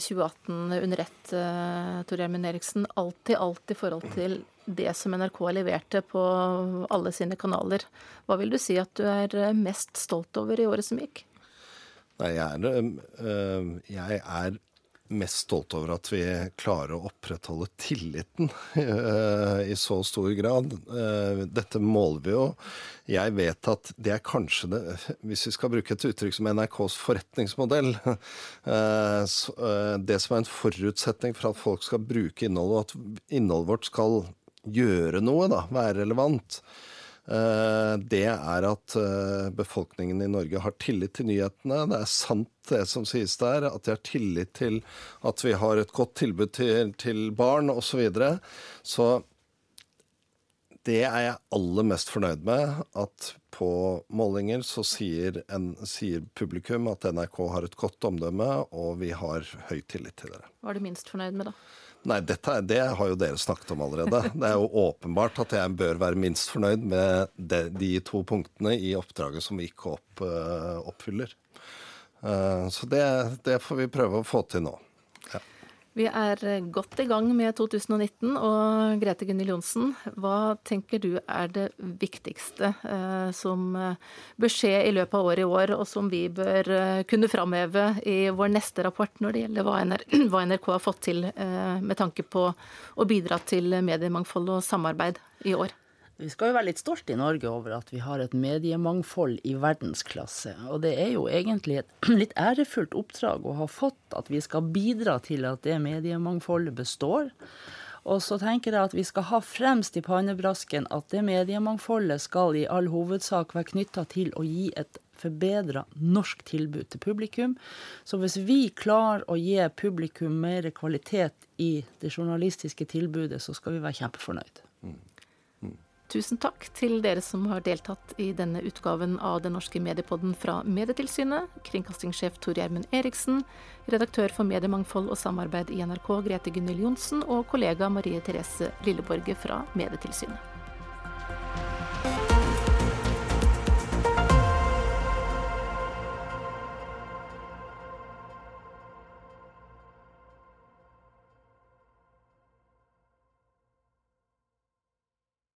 2018 0.00 0.72
under 0.78 1.02
ett, 1.04 1.34
uh, 1.34 2.00
Tor 2.08 2.22
Gjermund 2.22 2.48
Eriksen, 2.48 2.86
alt 2.96 3.32
i 3.32 3.36
alt 3.36 3.74
i 3.74 3.76
forhold 3.76 4.06
til 4.14 4.40
det 4.64 4.92
som 4.96 5.12
NRK 5.18 5.40
leverte 5.58 6.04
på 6.06 6.22
alle 6.88 7.12
sine 7.12 7.36
kanaler, 7.36 7.84
hva 8.28 8.38
vil 8.40 8.54
du 8.54 8.60
si 8.62 8.78
at 8.80 8.94
du 8.94 9.38
er 9.42 9.58
mest 9.58 9.98
stolt 9.98 10.38
over 10.40 10.60
i 10.60 10.68
året 10.70 10.86
som 10.86 11.02
gikk? 11.02 11.24
Nei, 12.22 12.36
jeg 12.36 12.62
er, 12.62 12.92
uh, 13.18 13.72
jeg 13.90 14.20
er 14.22 14.60
mest 15.12 15.44
stolt 15.46 15.74
over 15.76 15.94
at 15.96 16.08
vi 16.12 16.22
klarer 16.60 16.96
å 16.96 17.08
opprettholde 17.10 17.68
tilliten 17.80 18.50
uh, 18.76 19.60
i 19.64 19.76
så 19.78 20.00
stor 20.06 20.30
grad. 20.38 20.72
Uh, 20.88 21.44
dette 21.46 21.80
måler 21.82 22.22
vi 22.24 22.34
jo. 22.34 22.46
Jeg 23.10 23.34
vet 23.36 23.70
at 23.72 23.92
det 23.98 24.14
er 24.14 24.22
kanskje 24.22 24.68
det 24.70 24.80
Hvis 25.26 25.42
vi 25.48 25.52
skal 25.56 25.72
bruke 25.72 25.96
et 25.96 26.04
uttrykk 26.06 26.36
som 26.36 26.46
NRKs 26.52 26.94
forretningsmodell 27.02 27.90
uh, 27.98 29.24
Det 29.98 30.18
som 30.22 30.36
er 30.36 30.38
en 30.38 30.48
forutsetning 30.48 31.34
for 31.36 31.50
at 31.50 31.60
folk 31.60 31.82
skal 31.86 32.02
bruke 32.06 32.46
innholdet, 32.46 32.72
og 32.72 32.82
at 32.86 33.34
innholdet 33.34 33.72
vårt 33.72 33.90
skal 33.90 34.22
gjøre 34.62 35.22
noe, 35.24 35.50
da, 35.50 35.64
være 35.74 36.04
relevant, 36.04 36.62
Eh, 36.62 37.01
det 38.02 38.24
er 38.26 38.64
at 38.66 38.94
eh, 38.98 39.50
befolkningen 39.54 40.24
i 40.24 40.30
Norge 40.30 40.62
har 40.64 40.74
tillit 40.82 41.14
til 41.14 41.28
nyhetene. 41.28 41.84
Det 41.92 42.00
er 42.02 42.10
sant 42.10 42.50
det 42.70 42.82
som 42.90 43.06
sies 43.06 43.36
der, 43.38 43.68
at 43.68 43.84
de 43.86 43.94
har 43.94 44.02
tillit 44.06 44.54
til 44.58 44.80
at 45.22 45.44
vi 45.44 45.54
har 45.58 45.78
et 45.78 45.94
godt 45.94 46.16
tilbud 46.18 46.50
til, 46.58 46.90
til 46.98 47.30
barn 47.38 47.70
osv. 47.70 47.92
Så, 47.92 48.00
videre. 48.02 48.32
så 48.82 49.06
det 50.88 51.02
er 51.06 51.20
jeg 51.28 51.38
aller 51.54 51.86
mest 51.86 52.10
fornøyd 52.10 52.42
med. 52.46 52.82
At 52.98 53.34
på 53.54 53.70
målinger 54.10 54.64
så 54.66 54.82
sier, 54.86 55.42
en, 55.52 55.72
sier, 55.86 56.24
publikum 56.38 56.90
at 56.90 57.06
NRK 57.06 57.38
har 57.54 57.68
et 57.68 57.78
godt 57.78 58.08
omdømme, 58.08 58.48
og 58.74 58.98
vi 59.02 59.12
har 59.14 59.46
høy 59.68 59.78
tillit 59.86 60.16
til 60.18 60.34
dere. 60.34 60.50
Hva 60.62 60.72
er 60.72 60.80
du 60.80 60.86
minst 60.88 61.12
fornøyd 61.12 61.38
med, 61.38 61.52
da? 61.52 61.56
Nei, 62.02 62.18
dette, 62.26 62.56
det 62.66 62.80
har 62.98 63.10
jo 63.12 63.16
dere 63.18 63.38
snakket 63.38 63.70
om 63.74 63.84
allerede. 63.84 64.22
Det 64.34 64.48
er 64.48 64.56
jo 64.58 64.70
åpenbart 64.88 65.38
at 65.44 65.54
jeg 65.54 65.74
bør 65.78 66.00
være 66.02 66.18
minst 66.18 66.50
fornøyd 66.50 66.82
med 66.90 67.30
de, 67.36 67.62
de 67.70 67.92
to 68.02 68.24
punktene 68.26 68.74
i 68.74 68.96
oppdraget 68.98 69.44
som 69.44 69.60
vi 69.60 69.68
ikke 69.70 69.94
opp, 69.94 70.24
uh, 70.24 70.82
oppfyller. 70.90 71.30
Uh, 72.22 72.66
så 72.74 72.88
det, 72.90 73.04
det, 73.46 73.60
får 73.62 73.84
vi 73.84 73.92
prøve 73.94 74.22
å 74.22 74.26
få 74.26 74.42
til 74.50 74.66
nå. 74.66 74.74
Vi 75.92 76.06
er 76.08 76.40
godt 76.72 77.00
i 77.02 77.04
gang 77.04 77.26
med 77.36 77.52
2019, 77.58 78.30
og 78.40 79.02
Grete 79.02 79.26
Gunhild 79.28 79.52
Johnsen, 79.52 79.90
hva 80.16 80.54
tenker 80.64 81.02
du 81.02 81.10
er 81.20 81.52
det 81.52 81.66
viktigste 82.00 82.70
eh, 82.88 83.28
som 83.36 83.76
eh, 83.76 83.98
bør 84.40 84.54
skje 84.54 84.72
i 84.86 84.94
løpet 84.96 85.18
av 85.18 85.28
året 85.28 85.44
i 85.44 85.50
år, 85.58 85.74
og 85.76 85.84
som 85.88 86.08
vi 86.08 86.22
bør 86.32 86.72
eh, 86.72 87.02
kunne 87.10 87.28
framheve 87.28 87.84
i 88.08 88.16
vår 88.32 88.54
neste 88.54 88.86
rapport 88.88 89.20
når 89.20 89.36
det 89.36 89.44
gjelder 89.44 89.68
hva, 89.68 89.76
NR, 89.84 90.06
hva 90.32 90.46
NRK 90.48 90.72
har 90.72 90.82
fått 90.86 91.04
til 91.10 91.26
med 91.28 91.98
tanke 92.00 92.24
på 92.24 92.48
å 92.48 93.08
bidra 93.08 93.36
til 93.44 93.76
mediemangfold 93.84 94.56
og 94.56 94.64
samarbeid 94.64 95.20
i 95.44 95.56
år? 95.58 95.76
Vi 96.22 96.30
skal 96.30 96.52
jo 96.52 96.54
være 96.54 96.68
litt 96.68 96.78
stolte 96.78 97.14
i 97.14 97.18
Norge 97.18 97.48
over 97.50 97.72
at 97.74 97.88
vi 97.90 97.98
har 97.98 98.22
et 98.22 98.34
mediemangfold 98.36 99.40
i 99.48 99.56
verdensklasse. 99.58 100.54
Og 100.70 100.84
det 100.84 100.92
er 101.02 101.16
jo 101.16 101.26
egentlig 101.26 101.80
et 101.80 102.08
litt 102.20 102.34
ærefullt 102.38 102.94
oppdrag 102.94 103.42
å 103.42 103.56
ha 103.58 103.66
fått 103.66 104.14
at 104.14 104.30
vi 104.30 104.38
skal 104.44 104.68
bidra 104.74 105.18
til 105.24 105.48
at 105.48 105.64
det 105.66 105.80
mediemangfoldet 105.82 106.78
består. 106.78 107.32
Og 108.06 108.22
så 108.22 108.38
tenker 108.38 108.74
jeg 108.74 108.90
at 108.90 108.94
vi 108.94 109.04
skal 109.06 109.26
ha 109.30 109.42
fremst 109.42 109.98
i 109.98 110.02
pannebrasken 110.02 110.86
at 110.94 111.10
det 111.10 111.22
mediemangfoldet 111.26 112.22
skal 112.22 112.58
i 112.58 112.66
all 112.70 112.90
hovedsak 112.90 113.54
være 113.58 113.72
knytta 113.74 114.06
til 114.14 114.30
å 114.38 114.46
gi 114.46 114.70
et 114.78 115.02
forbedra 115.18 115.84
norsk 115.98 116.42
tilbud 116.46 116.90
til 116.90 117.02
publikum. 117.02 117.54
Så 118.06 118.18
hvis 118.22 118.38
vi 118.46 118.64
klarer 118.74 119.26
å 119.30 119.38
gi 119.38 119.58
publikum 119.78 120.38
mer 120.42 120.70
kvalitet 120.74 121.50
i 121.62 121.72
det 122.02 122.14
journalistiske 122.14 122.86
tilbudet, 122.90 123.42
så 123.42 123.54
skal 123.58 123.78
vi 123.78 123.86
være 123.86 124.04
kjempefornøyd. 124.04 124.68
Tusen 126.12 126.36
takk 126.36 126.66
til 126.76 126.98
dere 127.00 127.22
som 127.24 127.46
har 127.48 127.62
deltatt 127.64 128.12
i 128.20 128.34
denne 128.36 128.60
utgaven 128.68 129.14
av 129.24 129.40
Den 129.40 129.54
norske 129.56 129.80
mediepodden 129.80 130.34
fra 130.36 130.58
Medietilsynet. 130.60 131.48
Kringkastingssjef 131.64 132.36
Tor 132.44 132.60
Gjermund 132.60 132.84
Eriksen, 132.92 133.40
redaktør 133.88 134.34
for 134.36 134.44
mediemangfold 134.44 135.08
og 135.08 135.16
samarbeid 135.16 135.72
i 135.72 135.80
NRK 135.80 136.12
Grete 136.28 136.52
Gunhild 136.52 136.84
Johnsen 136.84 137.24
og 137.24 137.46
kollega 137.48 137.88
Marie 137.88 138.20
Therese 138.20 138.74
Lilleborge 138.84 139.38
fra 139.40 139.62
Medietilsynet. 139.72 140.51